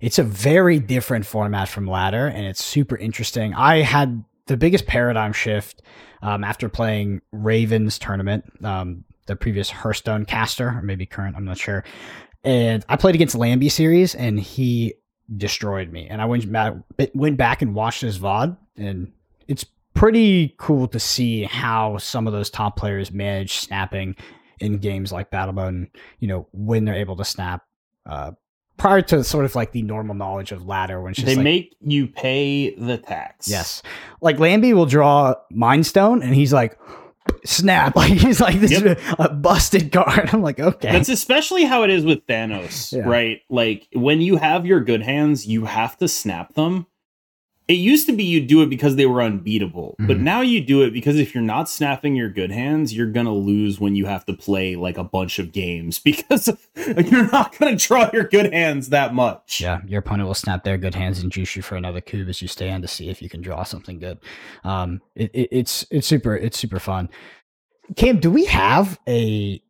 [0.00, 3.54] it's a very different format from ladder and it's super interesting.
[3.54, 5.82] I had the biggest paradigm shift
[6.22, 11.58] um, after playing Ravens tournament, um, the previous Hearthstone caster, or maybe current, I'm not
[11.58, 11.84] sure.
[12.44, 14.94] And I played against Lambie series and he
[15.36, 16.08] destroyed me.
[16.08, 16.74] And I went back,
[17.14, 19.12] went back and watched his VOD and
[19.46, 24.16] it's pretty cool to see how some of those top players manage snapping
[24.62, 25.88] in games like Battle Mode and,
[26.20, 27.64] you know, when they're able to snap
[28.06, 28.32] uh,
[28.76, 32.06] prior to sort of like the normal knowledge of ladder when They like, make you
[32.06, 33.48] pay the tax.
[33.48, 33.82] Yes.
[34.20, 36.78] Like Lambie will draw Mind Stone and he's like,
[37.44, 37.94] snap.
[37.96, 38.98] Like he's like, this Yep.
[38.98, 40.30] is a busted card.
[40.32, 40.90] I'm like, okay.
[40.92, 43.08] That's especially how it is with Thanos, Yeah.
[43.08, 43.40] right?
[43.48, 46.86] Like when you have your good hands, you have to snap them.
[47.68, 50.22] It used to be you do it because they were unbeatable, but Mhm.
[50.22, 53.78] now you do it because if you're not snapping your good hands, you're gonna lose
[53.78, 58.10] when you have to play like a bunch of games because you're not gonna draw
[58.12, 59.60] your good hands that much.
[59.60, 62.42] Yeah, your opponent will snap their good hands and juice you for another cube as
[62.42, 64.18] you stay on to see if you can draw something good.
[64.64, 67.08] Um, it, it, it's it's super it's super fun.
[67.96, 69.62] Cam, do we have a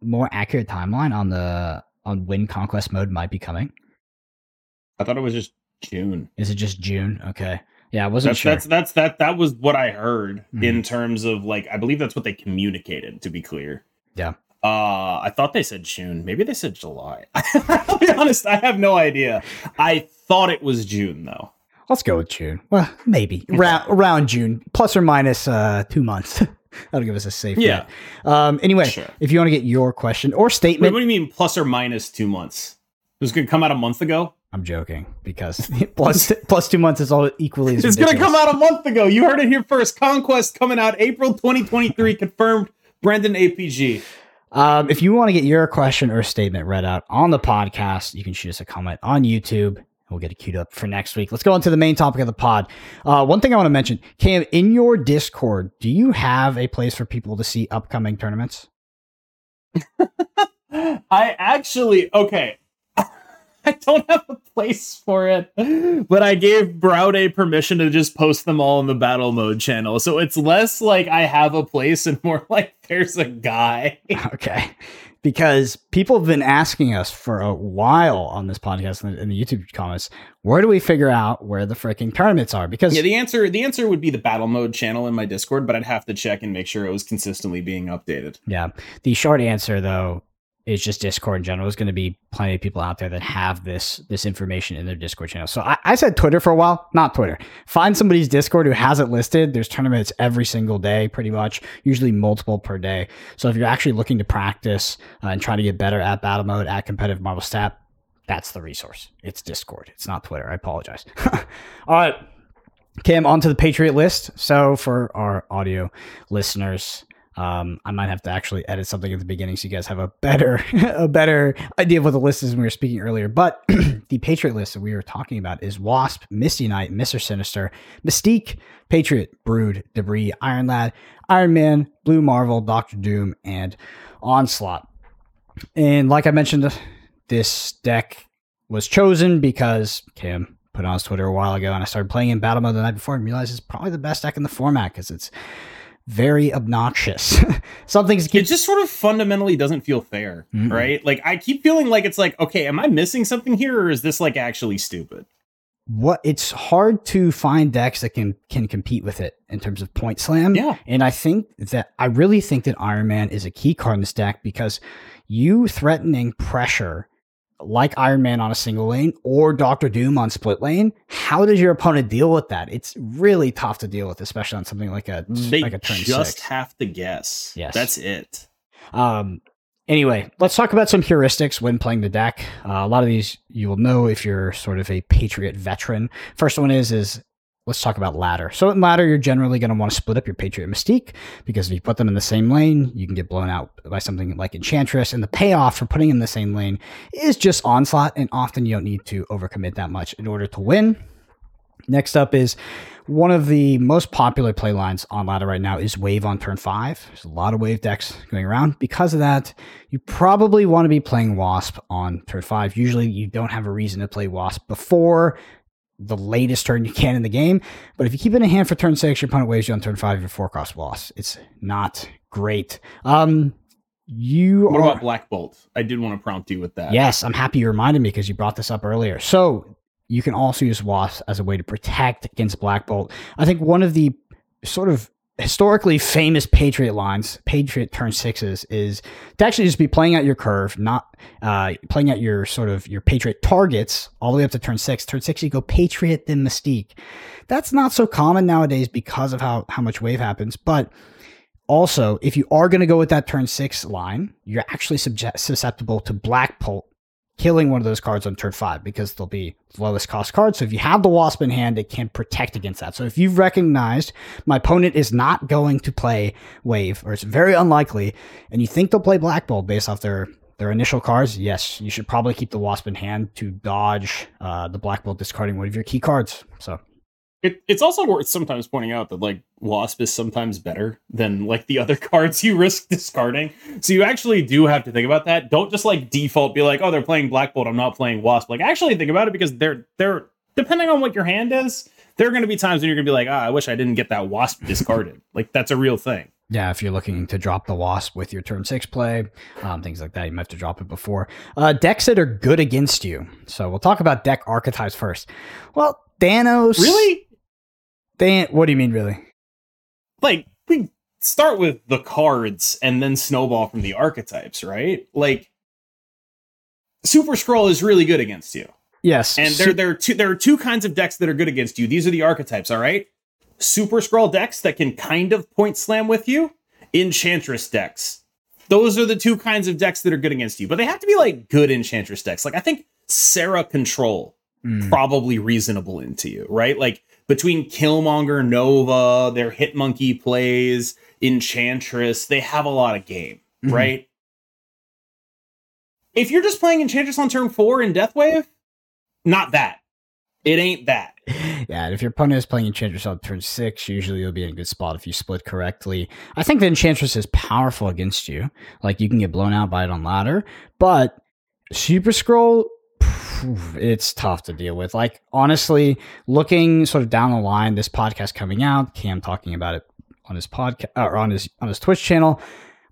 [0.00, 3.72] more accurate timeline on the on when conquest mode might be coming?
[4.98, 6.28] I thought it was just June.
[6.36, 7.20] Is it just June?
[7.28, 7.60] Okay,
[7.92, 8.52] yeah, I wasn't That's sure.
[8.52, 10.62] that's that's that that was what I heard Mhm.
[10.64, 13.84] in terms of like I believe that's what they communicated to be clear.
[14.14, 14.34] Yeah.
[14.64, 16.24] Uh I thought they said June.
[16.24, 17.26] Maybe they said July.
[17.68, 19.42] I'll be honest, I have no idea.
[19.78, 21.52] I thought it was June though.
[21.88, 22.60] Let's go with June.
[22.70, 26.42] Well, maybe around around June, plus or minus uh, two months.
[26.90, 27.58] That'll give us a safe.
[27.58, 27.86] Yeah.
[28.24, 28.58] Um.
[28.62, 29.06] Anyway, Sure.
[29.20, 31.56] if you want to get your question or Wait, statement, what do you mean plus
[31.56, 32.72] or minus two months?
[33.20, 34.34] It was gonna come out a month ago?
[34.56, 38.54] I'm joking because plus plus two months is all equally as It's gonna come out
[38.54, 39.04] a month ago.
[39.04, 40.00] You heard it here first.
[40.00, 42.70] Conquest coming out April 2023, confirmed.
[43.02, 44.02] Brendan APG.
[44.52, 48.14] Um, if you want to get your question or statement read out on the podcast,
[48.14, 51.16] you can shoot us a comment on YouTube We'll get it queued up for next
[51.16, 51.32] week.
[51.32, 52.70] Let's go on to the main topic of the pod.
[53.04, 56.68] Uh, one thing I want to mention, Cam, in your Discord, do you have a
[56.68, 58.68] place for people to see upcoming tournaments?
[61.10, 62.58] I actually okay.
[63.66, 65.52] I don't have a place for it,
[66.08, 69.98] but I gave Browday permission to just post them all in the battle mode channel.
[69.98, 73.98] So it's less like I have a place and more like there's a guy.
[74.34, 74.70] okay.
[75.22, 79.44] Because people have been asking us for a while on this podcast and in the
[79.44, 80.08] YouTube comments,
[80.42, 82.68] where do we figure out where the freaking tournaments are?
[82.68, 85.66] Because yeah, the answer the answer would be the battle mode channel in my Discord,
[85.66, 88.38] but I'd have to check and make sure it was consistently being updated.
[88.46, 88.68] Yeah.
[89.02, 90.22] The short answer though
[90.66, 91.64] is just Discord in general.
[91.64, 94.84] There's going to be plenty of people out there that have this this information in
[94.84, 95.46] their Discord channel.
[95.46, 97.38] So I, I, said Twitter for a while, not Twitter.
[97.66, 99.54] Find somebody's Discord who has it listed.
[99.54, 103.08] There's tournaments every single day, pretty much, usually multiple per day.
[103.36, 106.44] So if you're actually looking to practice uh, and trying to get better at battle
[106.44, 107.80] mode, at competitive Marvel Snap,
[108.26, 109.10] that's the resource.
[109.22, 109.90] It's Discord.
[109.94, 110.50] It's not Twitter.
[110.50, 111.04] I apologize.
[111.86, 112.14] All right.
[113.04, 114.30] Cam, onto the Patriot list.
[114.36, 115.90] So for our audio
[116.30, 117.04] listeners,
[117.36, 119.98] um, I might have to actually edit something at the beginning so you guys have
[119.98, 123.28] a better a better idea of what the list is when we were speaking earlier.
[123.28, 123.62] But
[124.08, 127.70] the Patriot list that we were talking about is Wasp, Misty Knight, Mister Sinister,
[128.06, 128.56] Mystique,
[128.88, 130.92] Patriot, Brood, Debris, Iron Lad,
[131.28, 133.76] Iron Man, Blue Marvel, Doctor Doom, and
[134.22, 134.88] Onslaught.
[135.74, 136.72] And like I mentioned,
[137.28, 138.26] this deck
[138.68, 142.30] was chosen because Kim put on his Twitter a while ago, and I started playing
[142.30, 144.48] in Battle Mode the night before and realized it's probably the best deck in the
[144.48, 145.30] format because it's
[146.06, 147.38] very obnoxious.
[147.86, 150.72] Something's keep- it just sort of fundamentally doesn't feel fair, mm-hmm.
[150.72, 151.04] right?
[151.04, 154.02] Like I keep feeling like it's like, okay, am I missing something here, or is
[154.02, 155.26] this like actually stupid?
[155.88, 159.92] What it's hard to find decks that can can compete with it in terms of
[159.94, 160.54] point slam.
[160.54, 163.94] Yeah, and I think that I really think that Iron Man is a key card
[163.94, 164.80] in this deck because
[165.28, 167.08] you threatening pressure
[167.60, 171.60] like Iron Man on a single lane or Doctor Doom on split lane, how does
[171.60, 172.72] your opponent deal with that?
[172.72, 175.96] It's really tough to deal with, especially on something like a they like a turn
[175.96, 176.42] just six.
[176.42, 177.52] have to guess.
[177.56, 178.48] Yes, that's it.
[178.92, 179.40] Um.
[179.88, 182.44] Anyway, let's talk about some heuristics when playing the deck.
[182.64, 186.10] Uh, a lot of these you will know if you're sort of a Patriot veteran.
[186.36, 187.22] First one is is
[187.66, 188.48] let's talk about ladder.
[188.52, 191.10] So in ladder, you're generally going to want to split up your Patriot Mystique
[191.44, 193.98] because if you put them in the same lane, you can get blown out by
[193.98, 195.12] something like Enchantress.
[195.12, 196.78] And the payoff for putting in the same lane
[197.12, 200.60] is just onslaught, and often you don't need to overcommit that much in order to
[200.60, 200.96] win.
[201.88, 202.56] Next up is
[203.06, 206.56] one of the most popular play lines on ladder right now is wave on turn
[206.56, 207.04] five.
[207.08, 208.78] There's a lot of wave decks going around.
[208.78, 209.54] Because of that,
[209.90, 212.76] you probably want to be playing Wasp on turn five.
[212.76, 215.38] Usually you don't have a reason to play Wasp before
[215.98, 217.60] the latest turn you can in the game.
[217.96, 219.80] But if you keep it in hand for turn six, your opponent waves you on
[219.80, 221.12] turn five, your four cost loss.
[221.16, 222.80] It's not great.
[223.04, 223.54] Um,
[224.06, 225.58] you what are, about Black Bolt?
[225.74, 226.92] I did want to prompt you with that.
[226.92, 229.18] Yes, I'm happy you reminded me because you brought this up earlier.
[229.18, 229.76] So
[230.08, 233.12] you can also use Wasp as a way to protect against Black Bolt.
[233.38, 234.12] I think one of the
[234.64, 239.02] sort of historically famous Patriot lines, Patriot turn sixes, is
[239.36, 242.88] to actually just be playing out your curve, not uh, playing out your sort of
[242.88, 245.04] your Patriot targets all the way up to turn six.
[245.04, 246.92] Turn six, you go Patriot, then Mystique.
[247.48, 250.56] That's not so common nowadays because of how, how much wave happens.
[250.56, 250.90] But
[251.66, 255.38] also, if you are going to go with that turn six line, you're actually subject,
[255.38, 256.88] susceptible to Black Bolt
[257.38, 260.58] killing one of those cards on turn five because they'll be lowest cost cards.
[260.58, 262.94] So if you have the Wasp in hand, it can protect against that.
[262.94, 264.12] So if you've recognized
[264.46, 268.14] my opponent is not going to play Wave, or it's very unlikely,
[268.50, 271.90] and you think they'll play Black Bolt based off their their initial cards, yes, you
[271.90, 275.68] should probably keep the Wasp in hand to dodge uh, the Black Bolt discarding one
[275.68, 276.44] of your key cards.
[276.58, 276.80] So
[277.46, 281.66] it, it's also worth sometimes pointing out that like Wasp is sometimes better than like
[281.66, 283.52] the other cards you risk discarding.
[283.80, 285.50] So you actually do have to think about that.
[285.50, 288.50] Don't just like default be like, oh, they're playing Black Bolt, I'm not playing Wasp.
[288.50, 292.26] Like actually think about it because they're they're depending on what your hand is, there
[292.26, 293.76] are going to be times when you're going to be like, ah, I wish I
[293.76, 295.20] didn't get that Wasp discarded.
[295.34, 296.32] like that's a real thing.
[296.48, 299.26] Yeah, if you're looking to drop the Wasp with your turn six play,
[299.62, 301.28] um, things like that, you might have to drop it before.
[301.56, 303.26] Uh, decks that are good against you.
[303.46, 305.28] So we'll talk about deck archetypes first.
[305.74, 306.78] Well, Thanos.
[306.78, 307.25] Really?
[308.18, 309.18] They, what do you mean, really?
[310.22, 315.06] Like, we start with the cards and then snowball from the archetypes, right?
[315.14, 315.50] Like,
[317.04, 318.70] Super Scroll is really good against you.
[319.02, 321.46] Yes, and there there are two there are two kinds of decks that are good
[321.46, 321.86] against you.
[321.86, 323.06] These are the archetypes, all right.
[323.58, 326.52] Super Scroll decks that can kind of point slam with you.
[326.92, 328.24] Enchantress decks.
[328.68, 330.98] Those are the two kinds of decks that are good against you, but they have
[330.98, 332.44] to be like good Enchantress decks.
[332.44, 334.88] Like I think Sera Control mm.
[334.88, 336.76] probably reasonable into you, right?
[336.76, 343.74] Like between Killmonger, Nova, their Hitmonkey plays, Enchantress, they have a lot of game, mm-hmm.
[343.74, 344.08] right?
[346.14, 348.46] If you're just playing Enchantress on turn four in Deathwave,
[349.24, 349.80] not that.
[350.44, 351.12] It ain't that.
[351.68, 354.52] Yeah, if your opponent is playing Enchantress on turn six, usually you'll be in a
[354.52, 356.08] good spot if you split correctly.
[356.36, 358.48] I think the Enchantress is powerful against you.
[358.84, 360.44] Like you can get blown out by it on ladder,
[360.78, 361.16] but
[361.72, 362.66] Super Scroll,
[363.76, 364.94] it's tough to deal with.
[364.94, 369.74] Like honestly, looking sort of down the line, this podcast coming out, Cam talking about
[369.74, 369.86] it
[370.26, 372.40] on his podcast or on his on his Twitch channel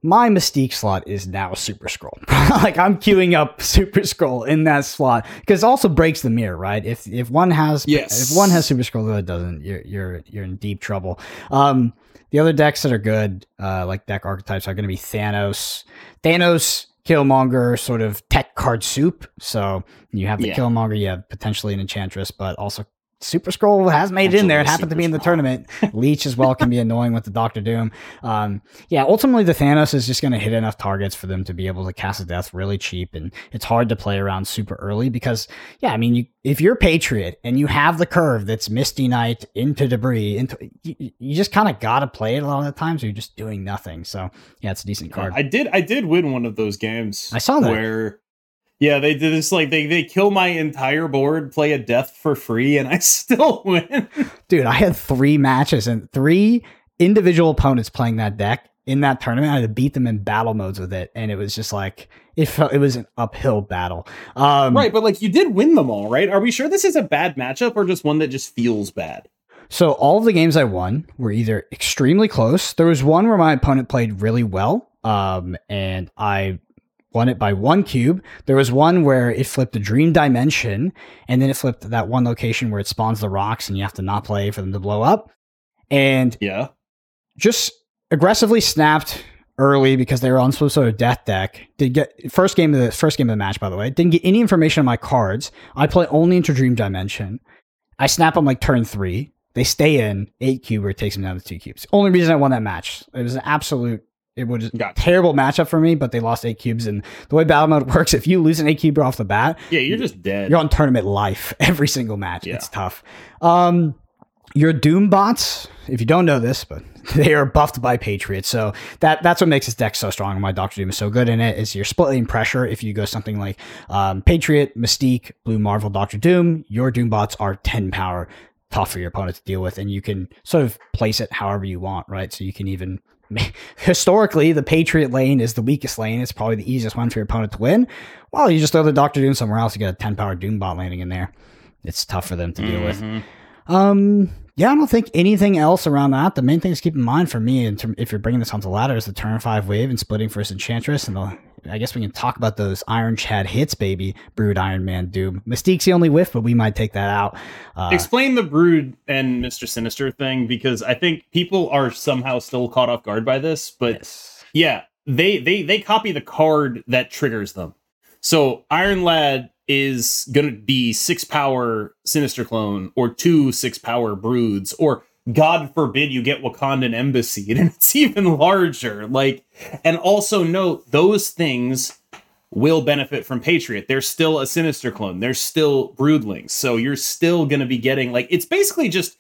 [0.05, 2.19] my Mystique slot is now Super Scroll.
[2.29, 6.85] like I'm queuing up Super Scroll in that slot because also breaks the mirror, right?
[6.85, 8.31] If if one has yes.
[8.31, 11.19] if one has Super Scroll, the other doesn't, you're you're you're in deep trouble.
[11.51, 11.95] Um,
[12.31, 15.85] the other decks that are good, uh, like deck archetypes, are going to be Thanos,
[16.23, 19.27] Thanos, Killmonger, sort of tech card soup.
[19.39, 20.55] So you have the yeah.
[20.55, 22.85] Killmonger, you have potentially an Enchantress, but also
[23.21, 24.61] Super Skrull has made it in there.
[24.61, 25.67] It happened to be in the tournament.
[25.93, 27.93] Leech as well can be annoying with the Doctor Doom.
[28.23, 31.55] Um, yeah, ultimately the Thanos is just going to hit enough targets for them to
[31.55, 34.75] be able to cast a death really cheap, and it's hard to play around super
[34.77, 35.49] early because,
[35.81, 39.47] yeah, I mean, you, if you're Patriot and you have the curve that's Misty Knight
[39.55, 42.67] into debris, into you, you just kind of got to play it a lot of
[42.67, 43.03] the times.
[43.03, 44.05] Or you're just doing nothing.
[44.05, 45.33] So yeah, it's a decent card.
[45.35, 47.31] I did I did win one of those games.
[47.33, 48.21] I saw that where
[48.81, 52.35] yeah, they did this like they they kill my entire board, play a death for
[52.35, 54.09] free, and I still win.
[54.49, 56.65] Dude, I had three matches and three
[56.99, 59.53] individual opponents playing that deck in that tournament.
[59.53, 62.09] I had to beat them in battle modes with it, and it was just like
[62.37, 64.07] it felt it was an uphill battle.
[64.37, 66.29] Um, right, but like you did win them all, right?
[66.29, 69.29] Are we sure this is a bad matchup or just one that just feels bad?
[69.71, 72.75] So all of the games I won were either extremely close.
[72.75, 76.59] There was one where my opponent played really well, um, and I
[77.15, 78.23] won it by one cube.
[78.47, 80.93] There was one where it flipped the dream dimension,
[81.29, 83.95] and then it flipped that one location where it spawns the rocks, and you have
[83.95, 85.31] to not play for them to blow up.
[85.91, 86.69] And yeah,
[87.37, 87.73] just
[88.11, 89.25] aggressively snapped
[89.59, 91.67] early because they were on some sort of death deck.
[91.79, 93.91] Did get first game of the first game of the match, by the way.
[93.91, 95.53] Didn't get any information on my cards.
[95.77, 97.41] I play only into Dream Dimension.
[97.99, 99.33] I snap them like turn three.
[99.55, 101.87] They stay in eight cube, or it takes them down to two cubes.
[101.93, 103.05] Only reason I won that match.
[103.15, 104.03] It was an absolute
[104.37, 106.87] it was a terrible matchup for me, but they lost eight cubes.
[106.87, 109.59] And the way battle mode works, if you lose an eight cube off the bat,
[109.71, 110.51] yeah, you're just dead.
[110.51, 112.47] You're on tournament life every single match.
[112.47, 112.57] Yeah.
[112.57, 113.05] It's tough.
[113.41, 113.95] Um,
[114.55, 116.83] your Doom bots, if you don't know this, but
[117.15, 118.45] they are buffed by Patriot.
[118.45, 120.33] So that that's what makes this deck so strong.
[120.33, 122.67] And why Doctor Doom is so good in it is you're splitting pressure.
[122.67, 127.37] If you go something like um, Patriot, Mystique, Blue Marvel, Doctor Doom, your Doom bots
[127.39, 128.27] are 10 power,
[128.71, 131.65] tough for your opponent to deal with, and you can sort of place it however
[131.65, 132.33] you want, right?
[132.33, 133.01] So you can even
[133.77, 136.21] historically, the Patriot lane is the weakest lane.
[136.21, 137.87] It's probably the easiest one for your opponent to win.
[138.33, 139.75] Well, you just throw the Doctor Doom somewhere else.
[139.75, 141.33] You get a 10 power Doom bot landing in there.
[141.85, 143.15] It's tough for them to deal mm-hmm.
[143.15, 143.25] with.
[143.67, 146.35] Um, yeah, I don't think anything else around that.
[146.35, 148.55] The main thing to keep in mind for me, in term, if you're bringing this
[148.55, 151.09] onto ladder, is the turn five wave and splitting first Enchantress.
[151.09, 154.15] And the, I guess we can talk about those Iron Chad hits, baby.
[154.35, 155.43] Brood, Iron Man, Doom.
[155.47, 157.37] Mystique's the only whiff, but we might take that out.
[157.77, 162.69] Uh, Explain the Brood and Mister Sinister thing because I think people are somehow still
[162.69, 163.71] caught off guard by this.
[163.71, 164.45] But yes.
[164.53, 167.75] yeah, they they they copy the card that triggers them.
[168.21, 174.15] So Iron Lad is going to be six power Sinister Clone or two six power
[174.15, 179.07] Broods or God forbid you get Wakandan Embassy and it's even larger.
[179.07, 179.45] Like,
[179.85, 181.99] and also note those things
[182.51, 183.87] will benefit from Patriot.
[183.89, 185.21] There's still a Sinister Clone.
[185.21, 186.51] There's still Broodlings.
[186.51, 189.19] So you're still going to be getting like it's basically just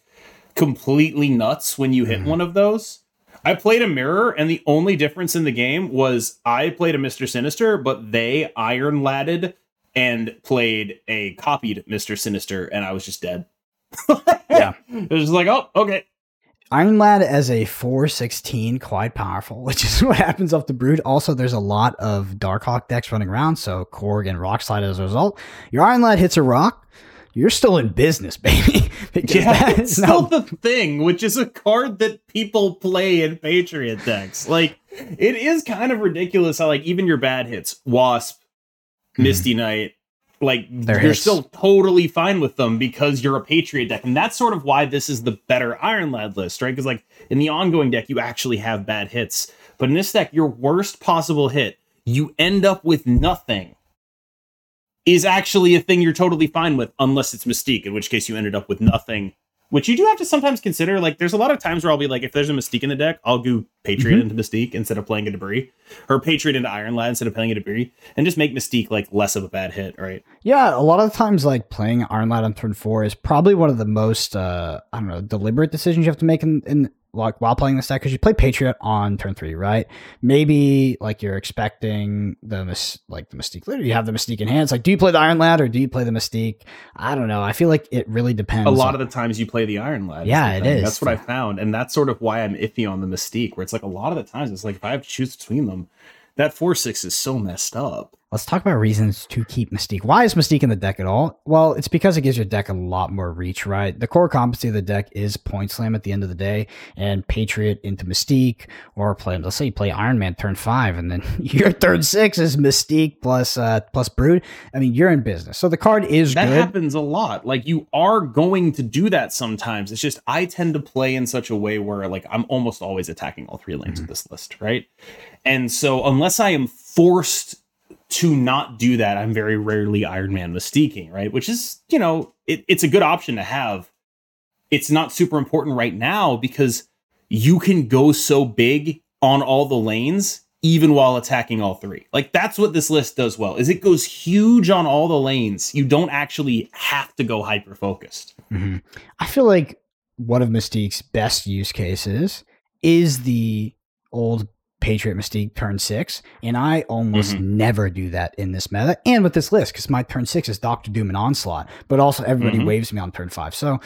[0.55, 2.31] completely nuts when you hit mm-hmm.
[2.31, 3.01] one of those.
[3.47, 6.99] I played a mirror, and the only difference in the game was I played a
[6.99, 9.55] Mister Sinister, but they iron ladded
[9.95, 13.45] and played a copied Mister Sinister, and I was just dead.
[14.51, 16.05] yeah, it was like, oh, okay.
[16.71, 21.01] Iron Lad as a 416, quite powerful, which is what happens off the Brood.
[21.05, 24.99] Also, there's a lot of Darkhawk decks running around, so Korg and Rock Slide as
[24.99, 25.39] a result.
[25.71, 26.85] Your Iron Lad hits a rock,
[27.35, 28.91] you're still in business, baby.
[29.15, 34.49] yeah, it's still the thing, which is a card that people play in Patriot decks.
[34.49, 39.25] Like, it is kind of ridiculous how, like, even your bad hits, Wasp, mm-hmm.
[39.25, 39.93] Misty Knight,
[40.45, 44.37] like They're you're still totally fine with them because you're a Patriot deck, and that's
[44.37, 46.71] sort of why this is the better Iron Lad list, right?
[46.71, 50.33] Because like in the ongoing deck, you actually have bad hits, but in this deck,
[50.33, 53.75] your worst possible hit, you end up with nothing.
[55.07, 58.37] Is actually a thing you're totally fine with, unless it's Mystique, in which case you
[58.37, 59.35] ended up with nothing
[59.71, 61.01] which you do have to sometimes consider.
[61.01, 62.89] Like, there's a lot of times where I'll be like, if there's a Mystique in
[62.91, 64.31] the deck, I'll go Patriot mm-hmm.
[64.31, 65.71] into Mystique instead of playing a Debris,
[66.09, 69.09] or Patriot into Iron Lad instead of playing a Debris, and just make Mystique like
[69.13, 70.25] less of a bad hit, right?
[70.43, 73.71] Yeah, a lot of times, like playing Iron Lad on turn four is probably one
[73.71, 76.91] of the most, uh, I don't know, deliberate decisions you have to make in, in
[77.15, 79.87] like while playing this deck because you play Patriot on turn three, right?
[80.23, 82.65] Maybe like you're expecting the
[83.09, 83.67] like the Mystique.
[83.67, 84.73] Literally, you have the Mystique in hands.
[84.73, 86.63] Like, do you play the Iron Lad or do you play the Mystique?
[86.97, 87.43] I don't know.
[87.43, 88.67] I feel like it really depends.
[88.67, 90.27] A lot of the times you play the Iron Lad.
[90.27, 90.83] Yeah, it is.
[90.83, 93.57] That's what I found, and that's sort of why I'm iffy on the Mystique.
[93.57, 95.37] Where it's like a lot of the times it's like if I have to choose
[95.37, 95.89] between them,
[96.37, 98.17] that four six is so messed up.
[98.35, 100.03] Let's talk about reasons to keep Mystique.
[100.03, 101.41] Why is Mystique in the deck at all?
[101.45, 103.97] Well, it's because it gives your deck a lot more reach, right?
[103.97, 106.67] The core competency of the deck is Point Slam at the end of the day,
[106.97, 108.67] and Patriot into Mystique,
[108.97, 112.37] or play, let's say you play Iron Man turn five, and then your turn six
[112.37, 114.43] is Mystique plus, uh, plus Brood.
[114.75, 115.57] I mean, you're in business.
[115.57, 116.57] So the card is that good.
[116.61, 117.47] happens a lot.
[117.47, 119.93] Like you are going to do that sometimes.
[119.93, 123.09] It's just I tend to play in such a way where like I'm almost always
[123.09, 124.03] attacking all three lanes Mhm.
[124.03, 124.87] of this list, right?
[125.45, 127.61] And so unless I am forced
[128.15, 131.33] to not do that, I'm very rarely Iron Man mystiquing, right?
[131.33, 133.91] Which is, you know, it, it's a good option to have.
[134.71, 136.89] It's not super important right now because
[137.29, 142.07] you can go so big on all the lanes even while attacking all three.
[142.13, 143.57] Like that's what this list does well.
[143.57, 145.75] Is it goes huge on all the lanes.
[145.75, 148.35] You don't actually have to go hyper focused.
[148.53, 148.81] Mhm.
[149.19, 149.81] I feel like
[150.17, 152.45] one of Mystique's best use cases
[152.81, 153.75] is the
[154.13, 154.47] old
[154.85, 159.33] Patriot Mystique turn six, and I almost never do that in this meta and with
[159.33, 162.67] this list because my turn six is Doctor Doom and Onslaught, but also everybody Mhm.
[162.67, 163.55] waves me on turn five.
[163.55, 163.81] So,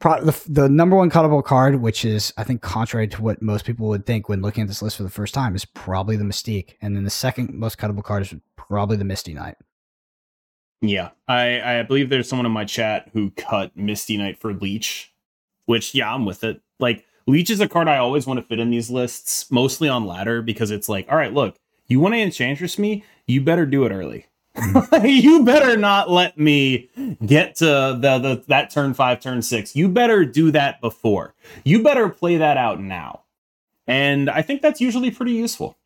[0.00, 3.64] pro- the, the number one cuttable card, which is I think contrary to what most
[3.64, 6.24] people would think when looking at this list for the first time, is probably the
[6.24, 9.54] Mystique, and then the second most cuttable card is probably the Misty Knight.
[10.80, 11.10] Yeah.
[11.28, 15.12] I, I believe there's someone in my chat who cut Misty Knight for Leech,
[15.66, 16.60] which yeah, I'm with it.
[16.80, 20.06] Like Leech is a card I always want to fit in these lists, mostly on
[20.06, 21.56] ladder, because it's like, all right, look,
[21.86, 24.26] you want to enchantress me, you better do it early.
[24.56, 25.08] Mm.
[25.22, 26.90] you better not let me
[27.24, 29.76] get to the, the that turn five, turn six.
[29.76, 31.34] You better do that before.
[31.64, 33.22] You better play that out now.
[33.86, 35.78] And I think that's usually pretty useful.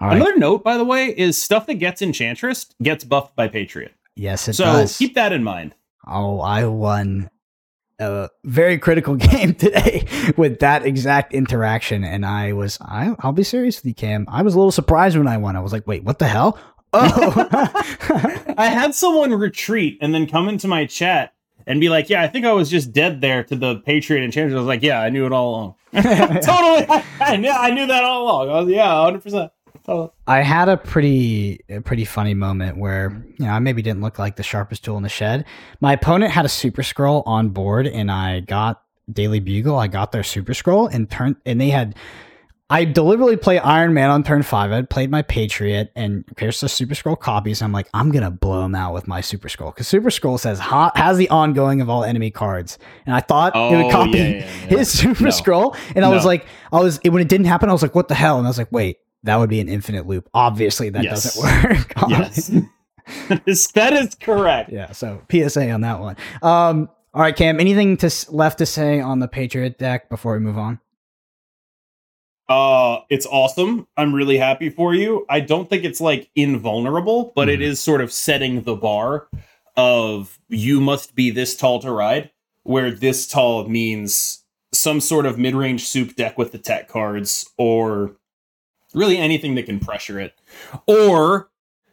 [0.00, 0.16] All right.
[0.16, 3.94] Another note, by the way, is stuff that gets enchantress gets buffed by Patriot.
[4.14, 4.96] yes, it so does.
[4.96, 5.74] keep that in mind.
[6.06, 7.30] Oh, I won
[7.98, 12.04] a very critical game today with that exact interaction.
[12.04, 14.26] And I was, I, will be serious with you, Cam.
[14.28, 15.56] I was a little surprised when I won.
[15.56, 16.58] I was like, wait, what the hell?
[16.98, 21.34] Oh, I had someone retreat and then come into my chat
[21.66, 24.32] and be like, yeah, I think I was just dead there to the Patriot and
[24.32, 24.54] Champions.
[24.54, 25.74] I was like, yeah, I knew it all along.
[25.92, 26.86] totally.
[26.88, 28.50] I, I, knew, I knew that all along.
[28.50, 29.50] I was, yeah, 100%.
[30.26, 34.18] I had a pretty a pretty funny moment where you know I maybe didn't look
[34.18, 35.44] like the sharpest tool in the shed.
[35.80, 39.78] My opponent had a super Skrull on board, and I got Daily Bugle.
[39.78, 41.94] I got their super Skrull and turned, and they had.
[42.68, 44.72] I deliberately play Iron Man on turn five.
[44.72, 47.62] I played my Patriot, and here's the Super Skrull copies.
[47.62, 50.58] I'm like, I'm gonna blow them out with my Super Skrull because Super Skrull says
[50.58, 52.76] hot has the ongoing of all enemy cards,
[53.06, 54.78] and I thought oh, it would oh, copy yeah, yeah, yeah.
[54.78, 55.30] his Super no.
[55.30, 56.16] Scroll, and I no.
[56.16, 58.38] was like, I was it, when it didn't happen, I was like, what the hell?
[58.38, 60.28] And I was like, wait, that would be an infinite loop.
[60.34, 61.34] Obviously, that Yes.
[61.34, 61.92] doesn't work.
[62.08, 62.46] Yes,
[63.28, 64.72] that is- that is correct.
[64.72, 64.90] yeah.
[64.92, 66.16] So PSA on that one.
[66.42, 66.88] Um.
[67.14, 67.60] All right, Cam.
[67.60, 70.80] Anything to left to say on the Patriot deck before we move on?
[72.48, 73.86] Uh, it's awesome.
[73.96, 75.26] I'm really happy for you.
[75.28, 77.64] I don't think it's like invulnerable, but it Mhm.
[77.64, 79.28] is sort of setting the bar
[79.76, 82.30] of you must be this tall to ride,
[82.62, 88.16] where this tall means some sort of mid-range soup deck with the tech cards, or
[88.96, 90.34] really anything that can pressure it.
[90.86, 91.48] Or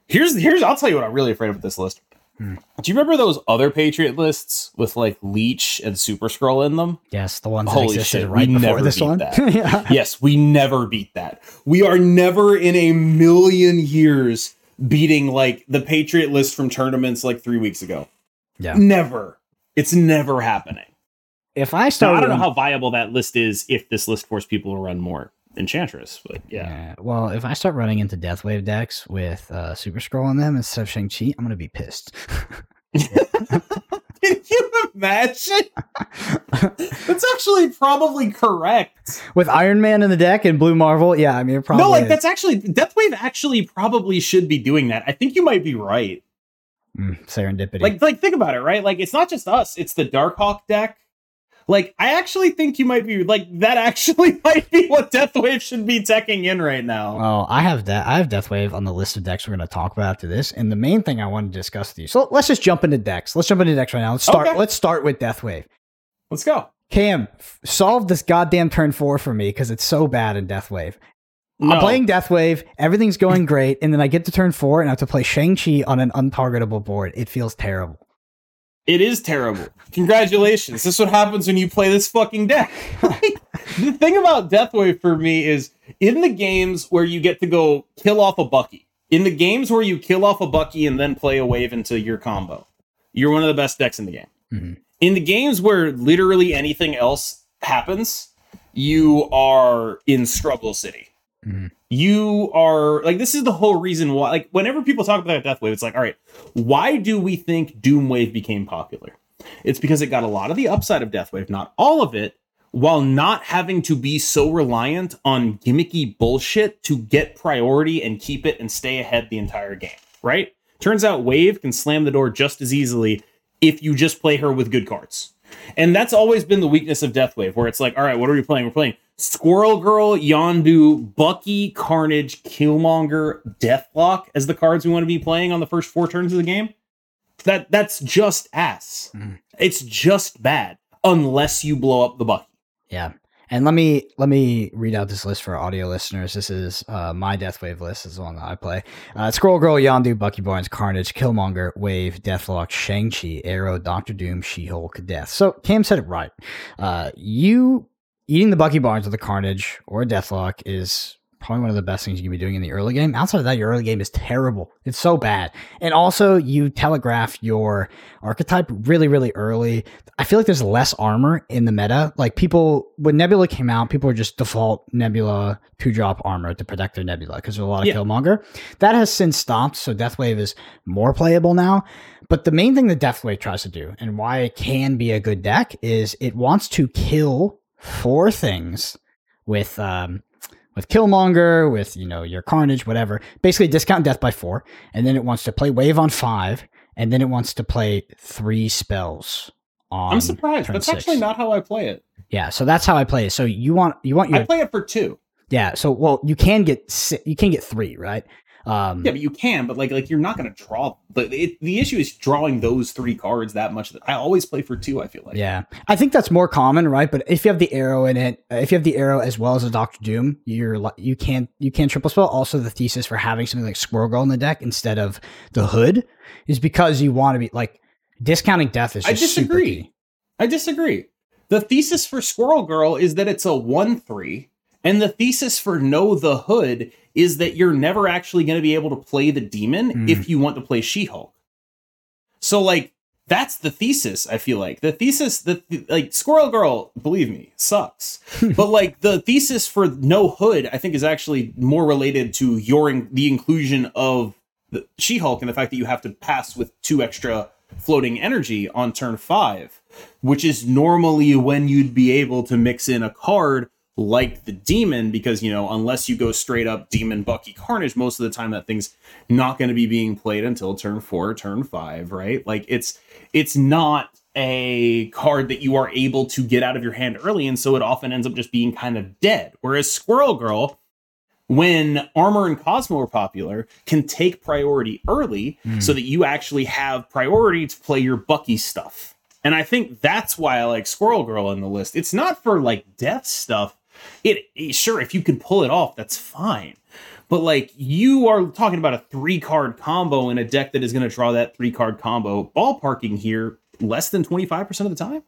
[0.08, 2.01] here's here's I'll tell you what I'm really afraid of with this list.
[2.38, 2.56] Hmm.
[2.82, 6.97] Do you remember those other Patriot lists with like Leech and Super Skrull in them?
[7.12, 9.20] Yes, the ones Holy that existed shit, right we before this one.
[9.38, 9.86] yeah.
[9.91, 11.43] yes, we never beat that.
[11.66, 14.56] We are never in a million years
[14.88, 18.08] beating like the Patriot list from tournaments like three weeks ago.
[18.58, 18.74] Yeah.
[18.76, 19.38] Never.
[19.76, 20.86] It's never happening.
[21.54, 24.26] If I So started, I don't know how viable that list is if this list
[24.26, 26.68] forced people to run more Enchantress, but yeah.
[26.68, 26.95] Yeah.
[26.99, 30.82] Well, if I start running into Deathwave decks with uh, Super Skrull on them instead
[30.82, 32.16] of Shang Chi, I'm gonna be pissed.
[34.24, 35.62] Can you imagine?
[36.51, 39.22] That's actually probably correct.
[39.36, 42.04] with Iron Man in the deck and Blue Marvel, yeah, I mean, probably no, like
[42.04, 42.10] is.
[42.10, 45.04] that's actually Deathwave actually probably should be doing that.
[45.08, 46.24] I think you might be right.
[46.97, 47.82] Mm, serendipity.
[47.82, 48.84] Like, like think about it, right?
[48.84, 50.97] Like, it's not just us; it's the Darkhawk deck.
[51.68, 53.78] Like, I actually think you might be like that.
[53.78, 57.18] Actually, might be what Deathwave should be teching in right now.
[57.20, 58.07] Oh, I have that.
[58.07, 60.51] I have Deathwave on the list of decks we're going to talk about after this.
[60.51, 62.07] And the main thing I want to discuss with you.
[62.07, 63.36] So let's just jump into decks.
[63.36, 64.11] Let's jump into decks right now.
[64.11, 64.47] Let's start.
[64.47, 64.57] Okay.
[64.57, 65.66] Let's start with Deathwave.
[66.30, 66.70] Let's go.
[66.89, 67.28] Cam,
[67.66, 70.95] solve this goddamn turn four for me because it's so bad in Deathwave.
[71.59, 71.76] No.
[71.76, 72.64] I'm playing Deathwave.
[72.78, 75.24] Everything's going great, and then I get to turn four and I have to play
[75.24, 77.14] Shang Chi on an untargetable board.
[77.16, 78.03] It feels terrible.
[78.86, 79.68] It is terrible.
[79.92, 80.84] Congratulations.
[80.84, 82.72] This is what happens when you play this fucking deck.
[83.02, 87.86] the thing about Deathwave for me is in the games where you get to go
[87.98, 91.16] kill off a Bucky, in the games where you kill off a Bucky and then
[91.16, 92.68] play a wave into your combo,
[93.14, 94.28] you're one of the best decks in the game.
[94.52, 94.78] Mhm.
[95.00, 98.30] In the games where literally anything else happens,
[98.74, 101.10] you are in Struggle City.
[101.46, 101.72] Mhm.
[101.89, 105.74] You are like this is the whole reason why like whenever people talk about Deathwave,
[105.74, 106.16] it's like, all right,
[106.54, 109.14] why do we think Doomwave became popular?
[109.64, 112.36] It's because it got a lot of the upside of Deathwave, not all of it,
[112.72, 118.46] while not having to be so reliant on gimmicky bullshit to get priority and keep
[118.46, 119.91] it and stay ahead the entire game,
[120.24, 120.56] right?
[120.80, 123.22] Turns out Wave can slam the door just as easily
[123.62, 125.34] if you just play her with good cards.
[125.78, 128.34] And that's always been the weakness of Deathwave, where it's like, all right, what are
[128.34, 128.66] we playing?
[128.66, 135.07] We're playing Squirrel Girl, Yondu, Bucky, Carnage, Killmonger, Deathlok as the cards we want to
[135.07, 136.70] be playing on the first four turns of the game.
[137.43, 139.11] That that's just ass.
[139.16, 139.39] Mhm.
[139.59, 142.47] It's just bad unless you blow up the Bucky.
[142.89, 143.14] Yeah.
[143.49, 146.34] And let me let me read out this list for audio listeners.
[146.34, 148.03] This is uh, my Death Wave list.
[148.05, 148.84] This is the one that I play.
[149.16, 154.41] Uh, Squirrel Girl, Yondu, Bucky Barnes, Carnage, Killmonger, Wave, Deathlok, Shang Chi, Arrow, Doctor Doom,
[154.41, 155.30] She Hulk, Death.
[155.30, 156.32] So Cam said it right.
[156.80, 157.88] Uh, you
[158.28, 161.82] eating the Bucky Barnes with a Carnage or a Deathlok is probably one of the
[161.82, 163.13] best things you can be doing in the early game.
[163.15, 164.71] Outside of that, your early game is terrible.
[164.86, 165.51] It's so bad.
[165.82, 167.89] And also, you telegraph your
[168.21, 169.84] archetype really, really early.
[170.17, 172.13] I feel like there's less armor in the meta.
[172.15, 176.63] Like people, when Nebula came out, people were just default Nebula two drop armor to
[176.63, 177.95] protect their Nebula because there's a lot of Yeah.
[177.95, 178.41] Killmonger.
[178.80, 180.55] That has since stopped, so Deathwave is
[180.86, 181.84] more playable now.
[182.30, 185.19] But the main thing that Deathwave tries to do, and why it can be a
[185.19, 188.98] good deck, is it wants to kill four things
[189.46, 190.24] with um,
[190.76, 193.22] with Killmonger, with you know your Carnage, whatever.
[193.42, 194.64] Basically, discount death by four,
[194.94, 196.64] and then it wants to play Wave on five,
[196.96, 199.52] and then it wants to play three spells.
[199.92, 200.70] On I'm surprised.
[200.70, 200.98] That's six.
[201.00, 202.04] actually not how I play it.
[202.30, 203.30] Yeah, so that's how I play it.
[203.32, 205.20] So you want you want your I play it for two.
[205.50, 205.76] yeah.
[205.76, 208.24] So well, you can get si- you can get three, right?
[208.66, 210.95] Um, Yeah, but you can, but like like you're not going to draw.
[211.11, 213.93] But it, the issue is drawing those three cards that much.
[214.07, 215.01] I always play for two.
[215.01, 215.36] I feel like.
[215.36, 217.11] Yeah, I think that's more common, right?
[217.11, 219.38] But if you have the arrow in it, uh, if you have the arrow as
[219.38, 222.28] well as a Doctor Doom, you're you can't you can't triple spell.
[222.28, 225.20] Also, the thesis for having something like Squirrel Girl in the deck instead of
[225.51, 226.05] the Hood
[226.47, 227.82] is because you want to be like
[228.22, 229.05] discounting death is.
[229.05, 229.91] I disagree.
[230.39, 231.05] I disagree.
[231.49, 234.49] The thesis for Squirrel Girl is that it's a 1 3,
[234.84, 238.76] and the thesis for Know the Hood is that you're never actually going to be
[238.76, 240.09] able to play the demon Hmm.
[240.09, 241.34] if you want to play She Hulk.
[242.39, 242.91] So, like,
[243.28, 244.82] that's the thesis, I feel like.
[244.82, 248.20] The thesis, the like, Squirrel Girl, believe me, sucks.
[248.57, 252.89] but, like, the thesis for No Hood, I think, is actually more related to your
[252.89, 254.34] in- the inclusion of
[254.72, 258.20] the She Hulk and the fact that you have to pass with two extra floating
[258.20, 259.82] energy on turn five,
[260.22, 265.12] which is normally when you'd be able to mix in a card like the demon,
[265.12, 268.52] because you know, unless you go straight up demon Bucky Carnage, most of the time
[268.52, 268.96] that thing's
[269.30, 272.46] not going to be being played until turn four, turn five, right?
[272.48, 273.00] Like it's
[273.34, 277.48] it's not a card that you are able to get out of your hand early,
[277.48, 279.54] and so it often ends up just being kind of dead.
[279.62, 280.80] Whereas Squirrel Girl,
[281.48, 285.80] when Armor and Cosmo are popular, can take priority early hmm.
[285.80, 289.14] so that you actually have priority to play your Bucky stuff.
[289.44, 291.96] And I think that's why I like Squirrel Girl on the list.
[291.96, 293.76] It's not for like death stuff.
[294.24, 296.76] It, it- sure if you can pull it off, that's fine.
[297.30, 300.93] But like you are talking about a three card combo in a deck that is
[300.93, 305.24] going to draw that three card combo, ballparking here less than 25% of the time.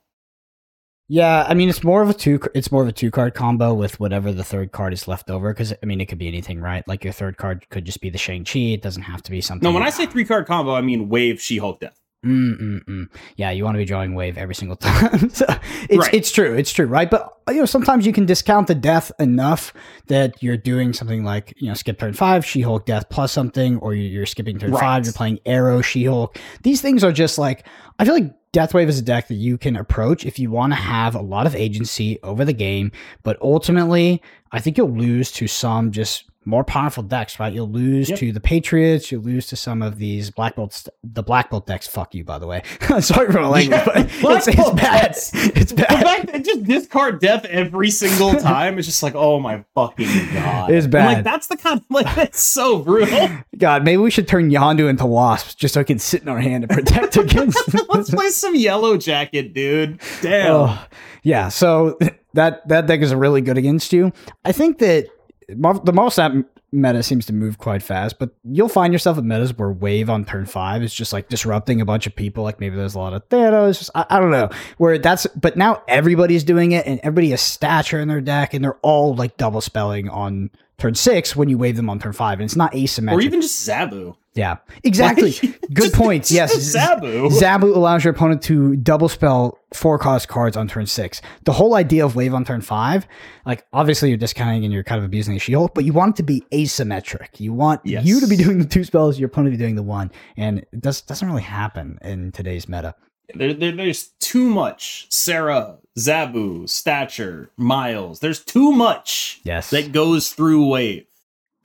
[1.07, 2.39] Yeah, I mean it's more of a two.
[2.55, 5.53] It's more of a two card combo with whatever the third card is left over.
[5.53, 6.87] Because I mean it could be anything, right?
[6.87, 8.59] Like your third card could just be the Shang Chi.
[8.59, 9.67] It doesn't have to be something.
[9.67, 11.99] No, when I say three card combo, I mean Wave, She Hulk, Death.
[12.25, 13.09] Mm, mm, mm.
[13.35, 15.29] Yeah, you want to be drawing wave every single time.
[15.29, 15.45] so
[15.89, 16.13] it's Right.
[16.13, 17.09] it's true, it's true, right?
[17.09, 19.73] But you know, sometimes you can discount the death enough
[20.07, 23.77] that you're doing something like you know, skip turn five, She Hulk death plus something,
[23.77, 24.79] or you- you're skipping turn Right.
[24.81, 26.37] five, you're playing Arrow, She Hulk.
[26.63, 27.65] These things are just like
[27.99, 30.77] I feel like Deathwave is a deck that you can approach if you want to
[30.77, 32.89] have a lot of agency over the game,
[33.23, 34.21] but ultimately,
[34.53, 37.51] I think you'll lose to some just more powerful decks, right?
[37.51, 38.19] You'll lose Yep.
[38.19, 41.65] to the Patriots, you'll lose to some of these Black Belt, st- the Black Belt
[41.65, 41.87] decks.
[41.87, 42.61] Fuck you, by the way.
[42.99, 45.01] Sorry for my language, but Black it's, it's bad.
[45.01, 45.31] decks.
[45.33, 45.89] It's bad.
[45.89, 50.07] The fact that just discard death every single time is just like, oh my fucking
[50.33, 50.71] god.
[50.71, 51.05] It's I'm bad.
[51.15, 53.29] like, that's the kind of like that's so brutal.
[53.57, 56.39] God, maybe we should turn Yondu into wasps just so it can sit in our
[56.39, 57.57] hand and protect against.
[57.89, 59.99] Let's play some yellow jacket, dude.
[60.21, 60.51] Damn.
[60.51, 60.85] Oh,
[61.23, 61.49] yeah.
[61.49, 61.97] So
[62.33, 64.11] that that deck is really good against you.
[64.43, 65.07] I think that
[65.47, 66.33] the Marvel Snap
[66.71, 70.25] meta seems to move quite fast, but you'll find yourself in metas where wave on
[70.25, 72.43] turn five is just like disrupting a bunch of people.
[72.43, 73.79] Like maybe there's a lot of Thanos.
[73.79, 75.25] Just, I, I don't know where that's.
[75.27, 79.15] But now everybody's doing it, and everybody has stature in their deck, and they're all
[79.15, 82.55] like double spelling on turn six when you wave them on turn five, and it's
[82.55, 83.13] not asymmetric.
[83.13, 84.15] Or even just Zabu.
[84.35, 85.33] Yeah, exactly.
[85.73, 86.29] Good points.
[86.29, 87.29] Yes, Zabu.
[87.31, 91.21] Zabu allows your opponent to double spell four cost cards on turn six.
[91.45, 93.07] The whole idea of wave on turn five,
[93.45, 96.17] like obviously you're discounting and you're kind of abusing the shield, but you want it
[96.17, 97.39] to be asymmetric.
[97.39, 98.05] You want Yes.
[98.05, 100.59] you to be doing the two spells, your opponent to be doing the one, and
[100.59, 102.93] it does, doesn't really happen in today's meta.
[103.33, 108.19] There, there, there's too much Sera, Zabu, Stature, Miles.
[108.19, 109.69] There's too much Yes.
[109.69, 111.05] that goes through wave.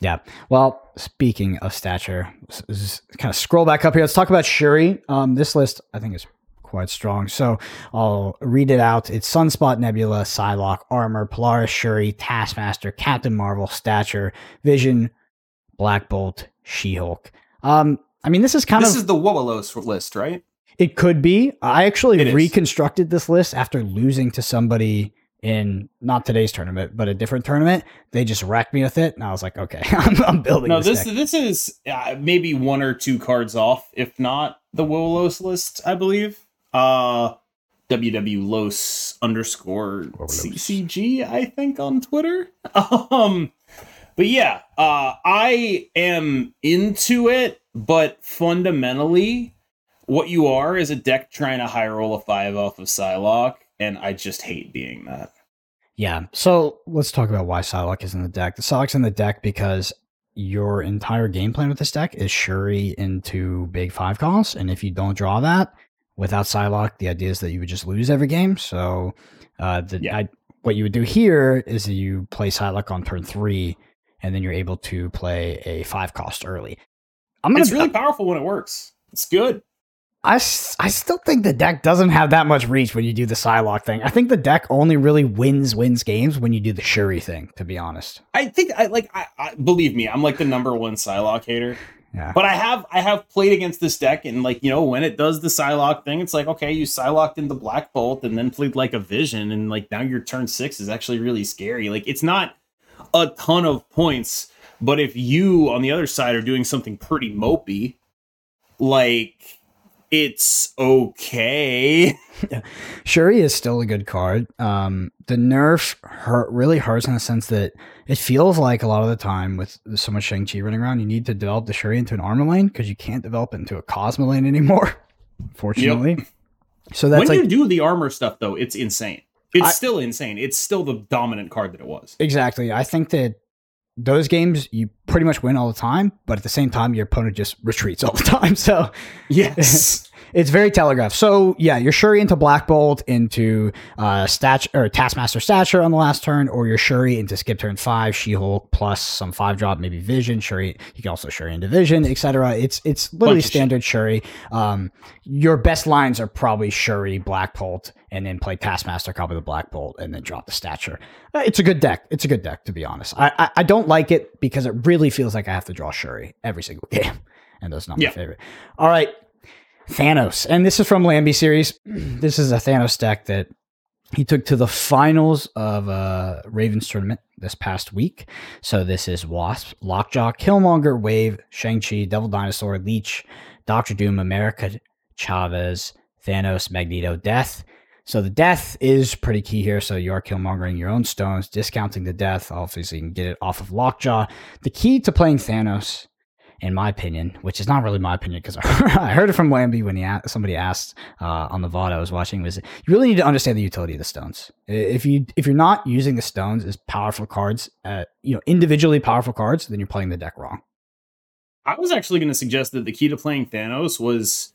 [0.01, 0.21] Yeah.
[0.49, 2.33] Well, speaking of stature,
[3.19, 4.03] kind of scroll back up here.
[4.03, 5.03] Let's talk about Shuri.
[5.09, 6.27] Um, this list I think is
[6.63, 7.27] quite strong.
[7.29, 7.59] So
[7.93, 9.11] I'll read it out.
[9.11, 14.33] It's Sunspot, Nebula, Psylocke, Armor, Polaris, Shuri, Taskmaster, Captain Marvel, Stature,
[14.63, 15.11] Vision,
[15.77, 17.33] Black Bolt, She-Hulk.
[17.63, 20.45] Um, I mean, this is kind This of This is the Wowolos list, right?
[20.79, 21.53] it could be.
[21.61, 22.35] I actually It is.
[22.35, 25.13] reconstructed this list after losing to somebody
[25.43, 27.85] in not today's tournament, but a different tournament.
[28.11, 30.69] They just wrecked me with it, and I was like, okay, I'm, I'm building.
[30.69, 31.15] No, this, this deck.
[31.15, 35.95] this is uh, maybe one or two cards off, if not the Wolos list, I
[35.95, 36.39] believe.
[36.73, 37.35] Uh
[37.89, 40.53] WW Los underscore Wowolos.
[40.53, 42.51] CCG, I think, on Twitter.
[42.75, 43.53] Um
[44.17, 49.57] but yeah, uh I am into it, but fundamentally,
[50.07, 53.57] what you are is a deck trying to high roll a five off of Psylocke,
[53.81, 55.33] and I just hate being that.
[55.97, 56.27] Yeah.
[56.33, 58.57] So let's talk about why Psylocke is in the deck.
[58.57, 59.93] The Psylocke's in the deck because
[60.35, 64.55] your entire game plan with this deck is Shuri into big five costs.
[64.55, 65.75] And if you don't draw that
[66.17, 68.57] without Psylocke, the idea is that you would just lose every game.
[68.57, 69.15] So
[69.59, 70.17] uh, the, Yeah.
[70.19, 70.29] I,
[70.63, 73.77] what you would do here is that you play Psylocke on turn three,
[74.23, 76.79] and then you're able to play a five cost early.
[77.43, 78.93] I'm gonna It's really powerful when it works.
[79.13, 79.63] It's good.
[80.23, 83.35] I, I still think the deck doesn't have that much reach when you do the
[83.35, 84.03] Psylocke thing.
[84.03, 87.51] I think the deck only really wins wins games when you do the Shuri thing,
[87.57, 88.21] to be honest.
[88.35, 91.79] I think I like I, I believe me, I'm like the number one Psylocke hater.
[92.13, 92.33] Yeah.
[92.35, 95.17] But I have I have played against this deck and like, you know, when it
[95.17, 98.77] does the Psylocke thing, it's like, okay, you Psylocked into Black Bolt and then played
[98.77, 101.89] like a vision, and like now your turn six is actually really scary.
[101.89, 102.57] Like it's not
[103.15, 104.53] a ton of points,
[104.83, 107.95] but if you on the other side are doing something pretty mopey,
[108.79, 109.60] like
[110.11, 112.19] it's okay.
[113.05, 114.47] Shuri is still a good card.
[114.59, 117.73] Um, the nerf hurt really hurts in the sense that
[118.07, 121.01] it feels like a lot of the time with so much Shang Chi running around,
[121.01, 123.59] you need to develop the Shuri into an armor lane because you can't develop it
[123.59, 124.95] into a Cosmo lane anymore.
[125.55, 126.19] Fortunately,
[126.93, 129.23] so that's when like you do the armor stuff though, it's insane.
[129.55, 130.39] It's I- still insane.
[130.39, 132.17] It's still the dominant card that it was.
[132.19, 132.73] exactly.
[132.73, 133.37] I think that
[133.97, 137.05] those games you pretty much win all the time, but at the same time, your
[137.05, 138.55] opponent just retreats all the time.
[138.57, 138.91] So
[139.29, 140.10] Yes.
[140.35, 141.15] It's very telegraphed.
[141.17, 145.97] So yeah, you're Shuri into Black Bolt into uh stature or Taskmaster stature on the
[145.97, 149.79] last turn, or you're Shuri into skip turn five, She Hulk plus some five drop,
[149.79, 150.41] maybe Vision.
[150.41, 152.57] Shuri, you can also Shuri into Vision, etc.
[152.57, 154.23] It's it's literally standard Shuri.
[154.53, 154.91] Um,
[155.25, 159.71] your best lines are probably Shuri, Black Bolt, and then play Taskmaster, copy the Black
[159.71, 160.99] Bolt, and then drop the stature.
[161.35, 162.05] Uh, it's a good deck.
[162.11, 163.15] It's a good deck to be honest.
[163.17, 165.91] I, I I don't like it because it really feels like I have to draw
[165.91, 167.19] Shuri every single game,
[167.63, 168.09] and that's not Yeah.
[168.11, 168.41] my favorite.
[168.79, 169.09] All right.
[169.91, 170.47] Thanos.
[170.49, 171.79] And this is from Lambie series.
[171.87, 173.49] This is a Thanos deck that
[174.15, 178.29] he took to the finals of uh, Ravens tournament this past week.
[178.61, 183.25] So this is Wasp, Lockjaw, Killmonger, Wave, Shang-Chi, Devil Dinosaur, Leech,
[183.67, 184.81] Doctor Doom, America,
[185.17, 185.93] Chavez,
[186.27, 187.65] Thanos, Magneto, Death.
[188.05, 189.81] So the death is pretty key here.
[189.81, 192.51] So you are Killmongering your own stones, discounting the death.
[192.51, 194.27] Obviously, you can get it off of Lockjaw.
[194.63, 196.09] The key to playing Thanos
[196.61, 198.57] in my opinion, which is not really my opinion because
[198.97, 201.99] I heard it from Lambie when he asked, somebody asked uh, on the VOD I
[201.99, 204.51] was watching was you really need to understand the utility of the stones.
[204.67, 209.01] If you if you're not using the stones as powerful cards, uh, you know individually
[209.01, 210.61] powerful cards, then you're playing the deck wrong.
[211.67, 214.53] I was actually going to suggest that the key to playing Thanos was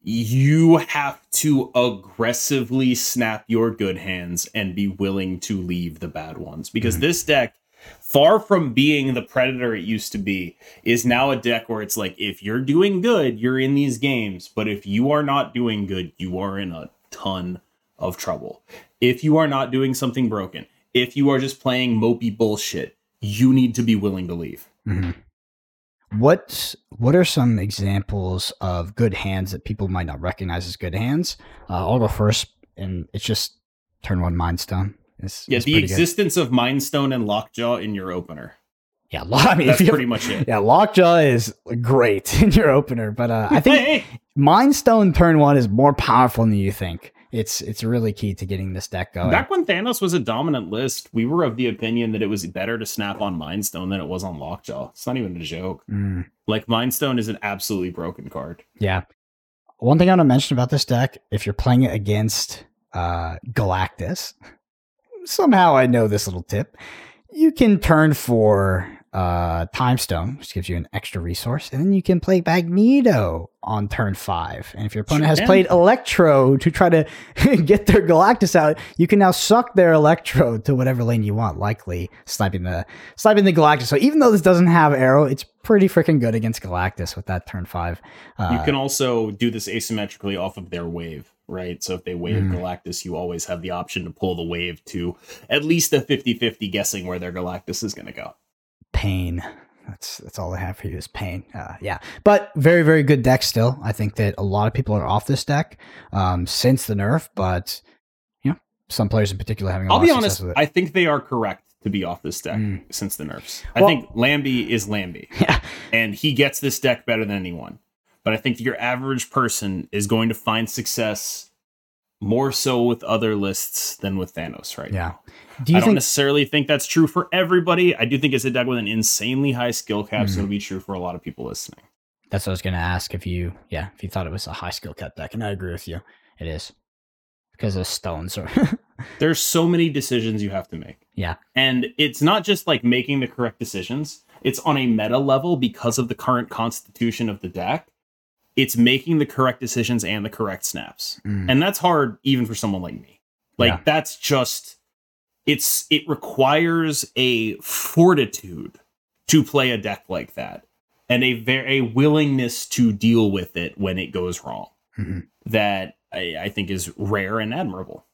[0.00, 6.38] you have to aggressively snap your good hands and be willing to leave the bad
[6.38, 7.00] ones because Mhm.
[7.00, 7.54] this deck
[8.00, 11.96] far from being the predator it used to be is now a deck where it's
[11.96, 15.86] like if you're doing good you're in these games but if you are not doing
[15.86, 17.60] good you are in a ton
[17.98, 18.62] of trouble
[19.00, 23.52] if you are not doing something broken if you are just playing mopey bullshit you
[23.52, 25.14] need to be willing to leave Mhm.
[26.16, 30.94] What what are some examples of good hands that people might not recognize as good
[30.94, 31.36] hands?
[31.68, 32.46] Uh, I'll go first,
[32.78, 33.58] and it's just
[34.02, 34.94] turn one Mind Stone.
[35.20, 35.92] It's, Yeah, it's the pretty good.
[35.92, 38.54] existence of Mind Stone and Lockjaw in your opener.
[39.10, 40.46] Yeah, lo- I mean, That's pretty much it.
[40.46, 44.04] Yeah, Lockjaw is great in your opener, but uh, I think Hey,
[44.36, 47.12] Mind Stone turn one is more powerful than you think.
[47.30, 49.30] It's it's really key to getting this deck going.
[49.30, 52.46] Back when Thanos was a dominant list, we were of the opinion that it was
[52.46, 54.90] better to snap on Mind Stone than it was on Lockjaw.
[54.90, 55.84] It's not even a joke.
[55.90, 58.62] Mm, Like Mind Stone is an absolutely broken card.
[58.80, 59.02] yeah.
[59.80, 62.64] One thing I want to mention about this deck, if you're playing it against
[62.94, 64.32] uh, Galactus,
[65.28, 66.76] somehow I know this little tip.
[67.30, 71.92] You can turn for uh, Time Stone, which gives you an extra resource, and then
[71.92, 74.72] you can play Magneto on turn five.
[74.76, 77.06] And if your opponent has played Electro to try to
[77.64, 81.58] get their Galactus out, you can now suck their Electro to whatever lane you want,
[81.58, 82.84] likely sniping the
[83.16, 83.86] sniping the Galactus.
[83.86, 87.46] So even though this doesn't have arrow, it's pretty freaking good against Galactus with that
[87.46, 88.00] turn five.
[88.38, 91.82] Uh, you can also do this asymmetrically off of their wave, right?
[91.82, 92.54] So if they wave Mm.
[92.54, 95.16] Galactus, you always have the option to pull the wave to
[95.50, 98.34] at least a 50-50 guessing where their Galactus is going to go.
[98.92, 99.42] pain.
[99.88, 101.44] That's that's all I have for you is pain.
[101.54, 103.78] Uh, yeah, but very very good deck still.
[103.82, 105.78] I think that a lot of people are off this deck
[106.12, 107.80] um, since the nerf, but
[108.42, 108.58] you know
[108.90, 109.88] some players in particular having.
[109.88, 110.58] A I'll lot be of honest, with it.
[110.58, 112.82] I think they are correct to be off this deck Mm.
[112.90, 113.62] since the nerfs.
[113.74, 115.28] I Well- think Lambie is Lambie.
[115.40, 115.58] yeah,
[115.90, 117.78] and he gets this deck better than anyone.
[118.28, 121.50] But I think your average person is going to find success
[122.20, 124.98] more so with other lists than with Thanos right yeah.
[124.98, 125.20] now.
[125.64, 125.94] Do you I don't think?
[125.94, 127.96] necessarily think that's true for everybody.
[127.96, 130.38] I do think it's a deck with an insanely high skill cap, so Mhm.
[130.40, 131.80] it'll be true for a lot of people listening.
[132.28, 134.46] That's what I was going to ask if you, yeah, if you thought it was
[134.46, 136.02] a high skill cap deck, and I agree with you.
[136.38, 136.70] It is
[137.52, 138.36] because of stones.
[138.36, 138.46] Or
[139.20, 140.98] There's so many decisions you have to make.
[141.14, 145.56] yeah, And it's not just like making the correct decisions, it's on a meta level
[145.56, 147.88] because of the current constitution of the deck.
[148.58, 151.20] It's making the correct decisions and the correct snaps.
[151.24, 151.46] Mm.
[151.48, 153.20] And that's hard even for someone like me.
[153.56, 153.80] Like Yeah.
[153.84, 154.76] that's just
[155.46, 158.78] it's it requires a fortitude
[159.28, 160.66] to play a deck like that
[161.08, 165.26] and a very a willingness to deal with it when it goes wrong Mhm.
[165.46, 168.04] that I, I think is rare and admirable.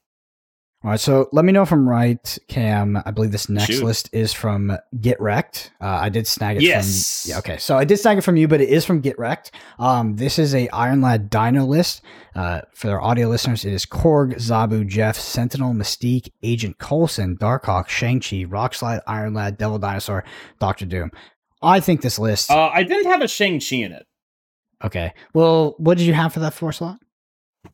[0.85, 3.01] All right, so let me know if I'm right, Cam.
[3.07, 3.83] I believe this next Shoot.
[3.83, 5.71] list is from Get Wrecked.
[5.81, 7.23] Uh, I did snag it Yes.
[7.23, 7.57] from yeah, okay.
[7.57, 9.49] So I did snag it from you, but it is from Get Wrecked.
[9.79, 12.03] Um, this is a Iron Lad Dino list.
[12.35, 17.87] Uh, for our audio listeners, it is Korg, Zabu, Jeff, Sentinel, Mystique, Agent Coulson, Darkhawk,
[17.87, 20.23] Shang-Chi, Rockslide, Iron Lad, Devil Dinosaur,
[20.59, 21.09] Doctor Doom.
[21.63, 22.51] I think this list.
[22.51, 24.05] Uh, I didn't have a Shang-Chi in it.
[24.83, 25.13] okay.
[25.33, 26.99] Well, what did you have for that four slot?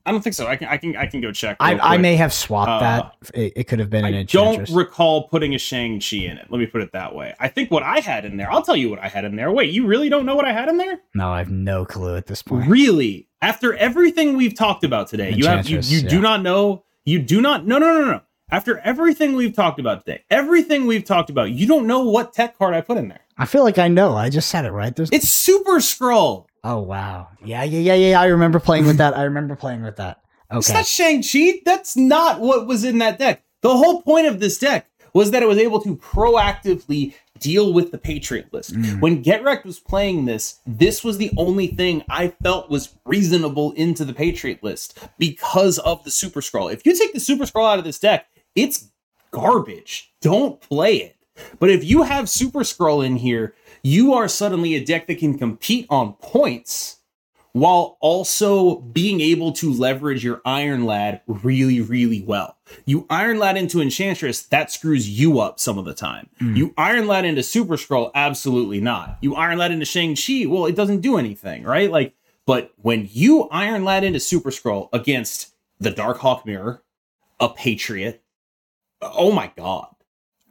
[0.06, 0.48] I don't think so.
[0.48, 1.58] I can I can I can go check.
[1.60, 3.16] I, I may have swapped Uh, that.
[3.34, 6.48] It, it could have been an I don't recall putting a Shang-Chi in it.
[6.50, 7.34] Let me put it that way.
[7.40, 9.52] I think what I had in there, I'll tell you what I had in there.
[9.52, 11.00] Wait, you really don't know what I had in there?
[11.14, 12.68] no, I have no clue at this point.
[12.68, 13.28] Really?
[13.42, 16.10] After everything we've talked about today, you have you, you yeah.
[16.10, 18.22] do not know, you do not no no no no.
[18.52, 22.58] After everything we've talked about today, everything we've talked about, you don't know what tech
[22.58, 23.22] card I put in there.
[23.38, 24.16] I feel like I know.
[24.16, 24.94] I just said it right.
[24.96, 25.10] There's.
[25.12, 26.48] It's Super Skrull.
[26.64, 27.30] Oh wow.
[27.44, 28.22] Yeah, yeah, yeah, yeah.
[28.22, 29.18] I remember playing with that.
[29.18, 30.22] I remember playing with that.
[30.54, 30.80] It's Okay.
[30.80, 31.62] not Shang-Chi.
[31.66, 33.42] That's not what was in that deck.
[33.62, 37.92] The whole point of this deck was that it was able to proactively deal with
[37.92, 38.74] the Patriot list.
[38.74, 39.00] Mm.
[39.00, 43.72] When Get Wrecked was playing this, this was the only thing I felt was reasonable
[43.74, 46.72] into the Patriot list because of the Super Skrull.
[46.74, 48.90] If you take the Super Skrull out of this deck, it's
[49.32, 50.12] garbage.
[50.22, 51.16] Don't play it.
[51.60, 55.38] But if you have Super Skrull in here, you are suddenly a deck that can
[55.38, 56.98] compete on points
[57.54, 62.58] while also being able to leverage your Iron Lad really, really well.
[62.86, 66.30] You Iron Lad into Enchantress, that screws you up some of the time.
[66.40, 66.56] Mm.
[66.56, 69.18] You Iron Lad into Super Skrull, absolutely not.
[69.22, 71.92] You Iron Lad into Shang-Chi, well, it doesn't do anything, right?
[71.92, 72.14] Like,
[72.46, 76.82] but when you Iron Lad into Super Skrull against the Dark Hawk Mirror,
[77.40, 78.24] a Patriot,
[79.02, 79.88] oh my god.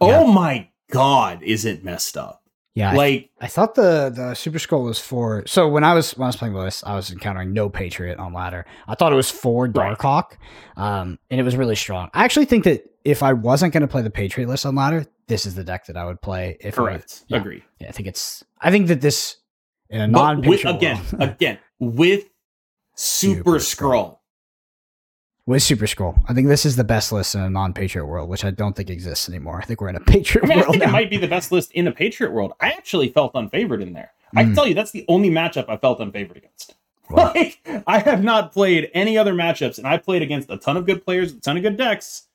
[0.02, 0.18] Yeah.
[0.18, 2.39] Oh my god, is it messed up?
[2.74, 2.92] Yeah.
[2.94, 5.44] Like, I thought the the Super Skrull was for.
[5.46, 8.32] So when I was when I was playing this, I was encountering no Patriot on
[8.32, 8.64] ladder.
[8.86, 9.66] I thought it was for.
[9.68, 10.36] Darkhawk,
[10.76, 12.10] um, and it was really strong.
[12.14, 15.04] I actually think that if I wasn't going to play the Patriot list on ladder,
[15.26, 16.56] this is the deck that I would play.
[16.60, 17.24] If I- correct.
[17.26, 17.38] yeah.
[17.38, 17.64] Agree.
[17.80, 18.44] Yeah, I think it's.
[18.60, 19.36] I think that this
[19.88, 22.28] in a non again, again, with
[22.94, 24.18] Super, Super Skrull.
[25.47, 26.22] With Super Skrull.
[26.28, 28.88] I think this is the best list in a non-Patriot world, which I don't think
[28.91, 29.59] exists anymore.
[29.61, 30.91] I think we're in a Patriot I mean, I world think now.
[30.91, 32.53] it might be the best list in a Patriot world.
[32.61, 34.12] I actually felt unfavored in there.
[34.36, 34.55] I can Mm.
[34.55, 36.76] tell you that's the only matchup I felt unfavored against.
[37.09, 37.32] Wow.
[37.34, 40.86] Like, I have not played any other matchups, and I played against a ton of
[40.86, 42.28] good players, a ton of good decks.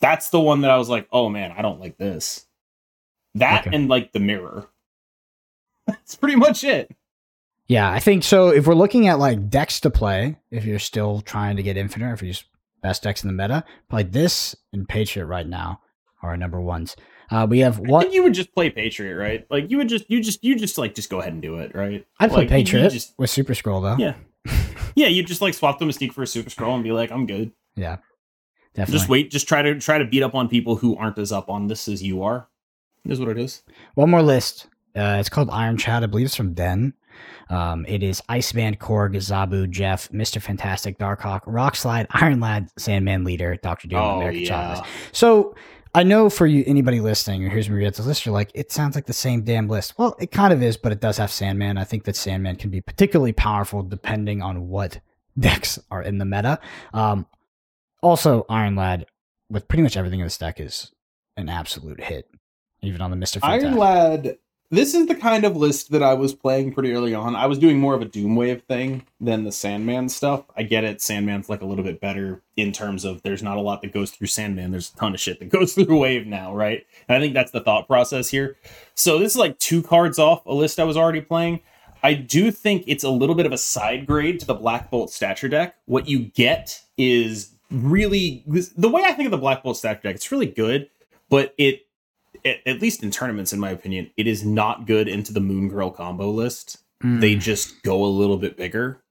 [0.00, 2.44] That's the one that I was like, oh man, I don't like this.
[3.36, 3.74] That Okay.
[3.74, 4.66] and like the mirror.
[5.86, 6.94] That's pretty much it.
[7.72, 8.48] Yeah, I think so.
[8.48, 12.10] If we're looking at like decks to play, if you're still trying to get infinite,
[12.10, 12.44] or if you're just
[12.82, 15.80] best decks in the meta, probably this and Patriot right now
[16.22, 16.96] are our number ones.
[17.30, 18.12] Uh, we have I one.
[18.12, 19.46] you would just play Patriot, right?
[19.50, 21.74] Like you would just you just you just like just go ahead and do it,
[21.74, 22.06] right?
[22.20, 23.96] I'd play Like, you- you Patriot just- with Super Skrull though.
[24.02, 24.16] Yeah.
[24.94, 27.26] yeah, you just like swap the Mystique for a Super Skrull and be like, I'm
[27.26, 27.52] good.
[27.74, 27.96] Yeah,
[28.74, 28.98] definitely.
[28.98, 29.30] Just wait.
[29.30, 31.88] Just try to try to beat up on people who aren't as up on this
[31.88, 32.48] as you are.
[33.06, 33.62] Is what it is.
[33.94, 34.66] One more list.
[34.94, 36.02] Uh, it's called Iron Chat.
[36.02, 36.92] I believe it's from Den.
[37.50, 40.40] Um, it is Iceman, Korg, Zabu, Jeff, Mr.
[40.40, 44.48] Fantastic, Darkhawk, Rockslide, Iron Lad, Sandman Leader, Doctor Doom, Oh American yeah.
[44.74, 44.90] Chocolate.
[45.12, 45.54] So
[45.94, 48.72] I know for you, anybody listening, or here's me read the list, you're like, it
[48.72, 49.98] sounds like the same damn list.
[49.98, 51.76] Well, it kind of is, but it does have Sandman.
[51.76, 55.00] I think that Sandman can be particularly powerful depending on what
[55.38, 56.58] decks are in the meta.
[56.94, 57.26] Um,
[58.02, 59.06] also, Iron Lad,
[59.50, 60.90] with pretty much everything in this deck, is
[61.36, 62.26] an absolute hit,
[62.80, 63.40] even on the Mr.
[63.40, 63.68] Fantastic.
[63.68, 64.36] Iron Lad.
[64.72, 67.36] This is the kind of list that I was playing pretty early on.
[67.36, 70.44] I was doing more of a Doomwave thing than the Sandman stuff.
[70.56, 71.02] I get it.
[71.02, 74.12] Sandman's like a little bit better in terms of there's not a lot that goes
[74.12, 74.70] through Sandman.
[74.70, 76.86] There's a ton of shit that goes through Wave now, right?
[77.06, 78.56] And I think that's the thought process here.
[78.94, 81.60] So this is like two cards off a list I was already playing.
[82.02, 85.10] I do think it's a little bit of a side grade to the Black Bolt
[85.10, 85.74] stature deck.
[85.84, 90.14] What you get is really the way I think of the Black Bolt stature deck.
[90.14, 90.88] It's really good,
[91.28, 91.82] but it
[92.44, 95.68] at, at least in tournaments, in my opinion, it is not good into the Moon
[95.68, 96.78] Girl combo list.
[97.02, 97.20] Mm.
[97.20, 99.02] They just go a little bit bigger.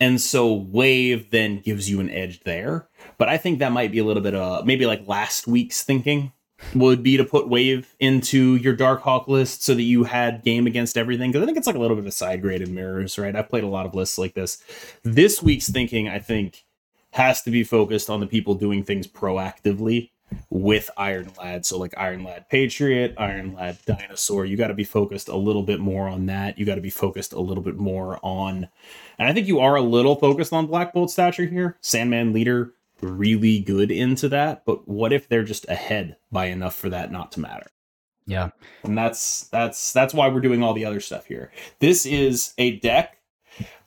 [0.00, 2.88] And so Wave then gives you an edge there.
[3.18, 6.32] But I think that might be a little bit of maybe like last week's thinking
[6.74, 10.66] would be to put Wave into your Dark Hawk list so that you had game
[10.66, 11.30] against everything.
[11.30, 13.34] Because I think it's like a little bit of side grade in mirrors, right?
[13.34, 14.62] I've played a lot of lists like this.
[15.02, 16.64] This week's thinking, I think,
[17.12, 20.10] has to be focused on the people doing things proactively
[20.50, 21.64] with Iron Lad.
[21.66, 24.44] So like Iron Lad Patriot, Iron Lad Dinosaur.
[24.44, 26.58] You got to be focused a little bit more on that.
[26.58, 28.68] You got to be focused a little bit more on,
[29.18, 31.76] and I think you are a little focused on Black Bolt stature here.
[31.80, 34.64] Sandman leader, really good into that.
[34.64, 37.66] But what if they're just ahead by enough for that not to matter?
[38.26, 38.50] Yeah.
[38.84, 41.50] and that's that's that's why we're doing all the other stuff here.
[41.80, 43.18] This is a deck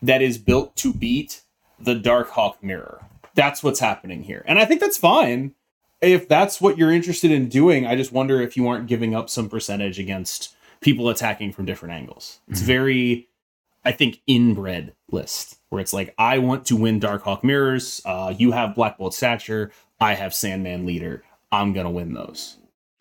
[0.01, 1.41] that is built to beat
[1.79, 3.05] the Dark Hawk Mirror.
[3.33, 5.55] That's what's happening here, and I think that's fine
[6.05, 7.85] if that's what you're interested in doing.
[7.85, 11.93] I just wonder if you aren't giving up some percentage against people attacking from different
[11.95, 12.39] angles.
[12.47, 12.65] It's Mhm.
[12.65, 13.27] very,
[13.83, 18.01] I think, inbred list where it's like I want to win Darkhawk Mirrors.
[18.05, 19.71] Uh, you have Black Bolt Stature.
[19.99, 21.23] I have Sandman Leader.
[21.51, 22.57] I'm gonna win those.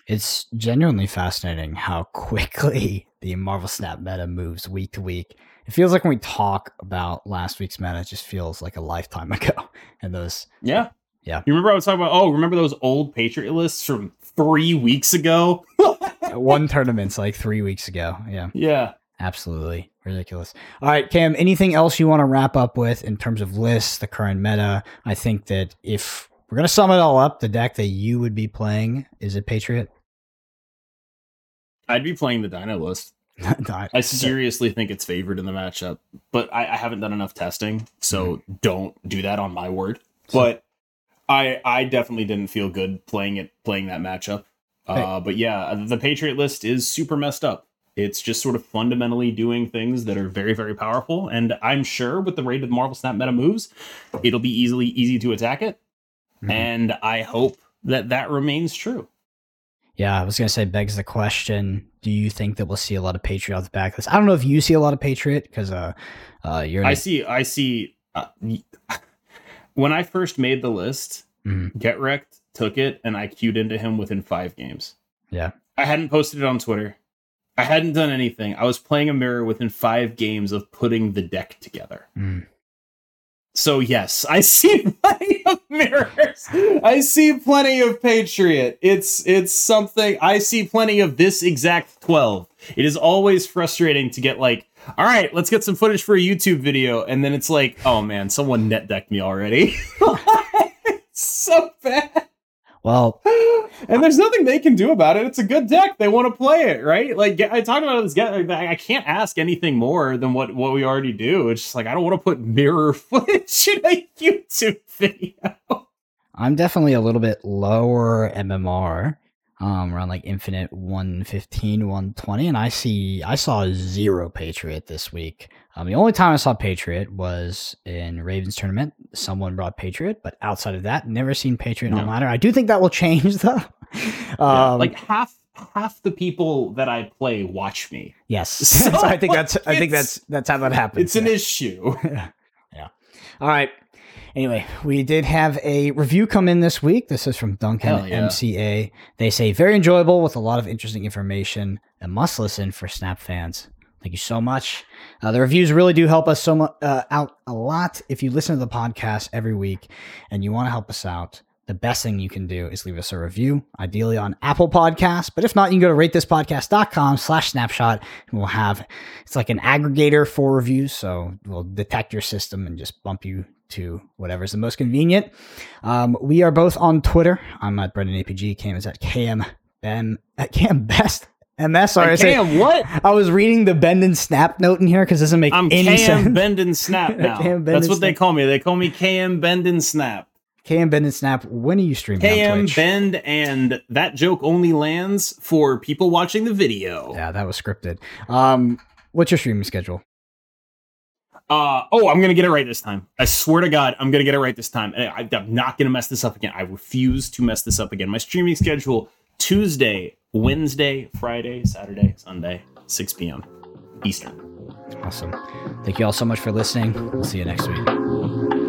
[0.06, 5.34] It's genuinely fascinating how quickly the Marvel Snap meta moves week to week.
[5.66, 8.82] It feels like when we talk about last week's meta, it just feels like a
[8.82, 9.52] lifetime ago.
[10.02, 10.88] And those, Yeah.
[11.24, 11.42] Yeah.
[11.46, 15.14] You remember I was talking about, oh, remember those old Patriot lists from three weeks
[15.14, 15.64] ago?
[16.32, 18.16] one tournament's like three weeks ago.
[18.28, 18.94] Yeah, yeah.
[19.18, 20.52] absolutely ridiculous.
[20.82, 23.98] All right, Cam, anything else you want to wrap up with in terms of lists,
[23.98, 24.82] the current meta?
[25.04, 28.20] I think that if we're going to sum it all up, the deck that you
[28.20, 29.90] would be playing is it Patriot?
[31.88, 33.14] I'd be playing the Dino list.
[33.92, 35.98] I seriously think it's favored in the matchup,
[36.30, 38.52] but I, I haven't done enough testing, so mm-hmm.
[38.62, 39.98] don't do that on my word.
[40.28, 40.64] So- But
[41.28, 44.44] I I definitely didn't feel good playing it playing that matchup.
[44.86, 47.66] Uh, but yeah, the Patriot list is super messed up.
[47.96, 52.20] It's just sort of fundamentally doing things that are very very powerful, and I'm sure
[52.20, 53.68] with the rate of Marvel Snap meta moves,
[54.22, 55.80] it'll be easily easy to attack it,
[56.42, 56.50] Mhm.
[56.50, 59.08] and I hope that that remains true.
[59.96, 63.00] Yeah, I was gonna say begs the question: Do you think that we'll see a
[63.00, 64.08] lot of Patriot off the back of this?
[64.08, 65.92] I don't know if you see a lot of Patriot because uh,
[66.42, 66.84] uh, you're.
[66.84, 67.24] I see.
[67.24, 67.94] I see.
[68.14, 68.26] Uh,
[69.74, 71.78] when I first made the list, Mhm.
[71.78, 74.94] Get Wrecked took it, and I queued into him within five games.
[75.30, 75.50] Yeah.
[75.76, 76.96] I hadn't posted it on Twitter.
[77.58, 78.54] I hadn't done anything.
[78.54, 82.06] I was playing a mirror within five games of putting the deck together.
[82.16, 82.46] Mm.
[83.54, 86.48] So yes, I see plenty of mirrors.
[86.82, 88.78] I see plenty of Patriot.
[88.82, 92.48] It's it's something I see plenty of this exact 12.
[92.76, 94.66] It is always frustrating to get like,
[94.98, 98.02] all right, let's get some footage for a YouTube video, and then it's like, oh
[98.02, 99.76] man, someone net decked me already.
[101.12, 102.28] so bad.
[102.82, 103.22] Well,
[103.88, 105.26] And there's nothing they can do about it.
[105.26, 105.98] It's a good deck.
[105.98, 107.16] They want to play it, right?
[107.16, 108.70] Like I talked about this guy.
[108.70, 111.48] I can't ask anything more than what what we already do.
[111.48, 115.88] It's just like I don't want to put mirror footage in a YouTube video.
[116.34, 119.16] I'm definitely a little bit lower MMR,
[119.64, 125.48] um, around like Infinite 115, 120, and I see I saw zero Patriot this week.
[125.76, 128.92] Um, the only time I saw Patriot was in Ravens tournament.
[129.14, 131.98] Someone brought Patriot, but outside of that, never seen Patriot No.
[131.98, 132.26] on ladder.
[132.28, 133.60] I do think that will change though.
[133.94, 135.34] Yeah, um, like half
[135.74, 138.14] half the people that I play watch me.
[138.28, 141.04] yes, So, So I think that's I think that's that's how that happens.
[141.04, 141.94] It's an issue.
[142.04, 142.88] yeah.
[143.40, 143.70] All right.
[144.36, 147.06] Anyway, we did have a review come in this week.
[147.06, 148.26] This is from Duncan yeah.
[148.26, 148.90] MCA.
[149.16, 151.78] They say very enjoyable with a lot of interesting information.
[152.00, 153.68] A must listen for Snap fans.
[154.02, 154.84] Thank you so much.
[155.22, 158.02] Uh, the reviews really do help us so much uh, out a lot.
[158.08, 159.88] If you listen to the podcast every week
[160.30, 162.98] and you want to help us out, the best thing you can do is leave
[162.98, 165.30] us a review, ideally on Apple Podcasts.
[165.34, 168.86] But if not, you can go to ratethispodcast.com slash snapshot and we'll have
[169.22, 170.92] it's like an aggregator for reviews.
[170.92, 175.30] So we'll detect your system and just bump you to whatever's the most convenient.
[175.82, 177.40] Um, we are both on Twitter.
[177.60, 178.58] I'm at Brendan APG.
[178.58, 179.44] Cam is at KM
[179.80, 181.28] Ben at KM Best.
[181.58, 181.92] MS.
[181.92, 182.84] Sorry, I Cam, what?
[183.04, 185.68] I was reading the bend and snap note in here because it doesn't make I'm
[185.70, 186.28] any KM sense.
[186.34, 187.40] Bend and Snap now.
[187.40, 188.44] Bend That's what they call me.
[188.44, 190.28] They call me KM Bend and Snap.
[190.64, 191.44] KM Bend and Snap.
[191.44, 192.74] When are you streaming on KM?
[192.74, 197.12] Bend and that joke only lands for people watching the video.
[197.14, 197.98] Yeah, that was scripted.
[198.28, 198.80] Um,
[199.12, 200.02] what's your streaming schedule?
[201.50, 203.06] Uh oh, I'm gonna get it right this time.
[203.18, 204.94] I swear to God, I'm gonna get it right this time.
[204.96, 206.52] And I, I'm not gonna mess this up again.
[206.54, 208.08] I refuse to mess this up again.
[208.08, 213.44] My streaming schedule: Tuesday, Wednesday, Friday, Saturday, Sunday, 6 p.m.
[214.04, 214.40] Eastern.
[215.02, 215.32] Awesome.
[215.84, 216.92] Thank you all so much for listening.
[217.12, 218.63] We'll see you next week.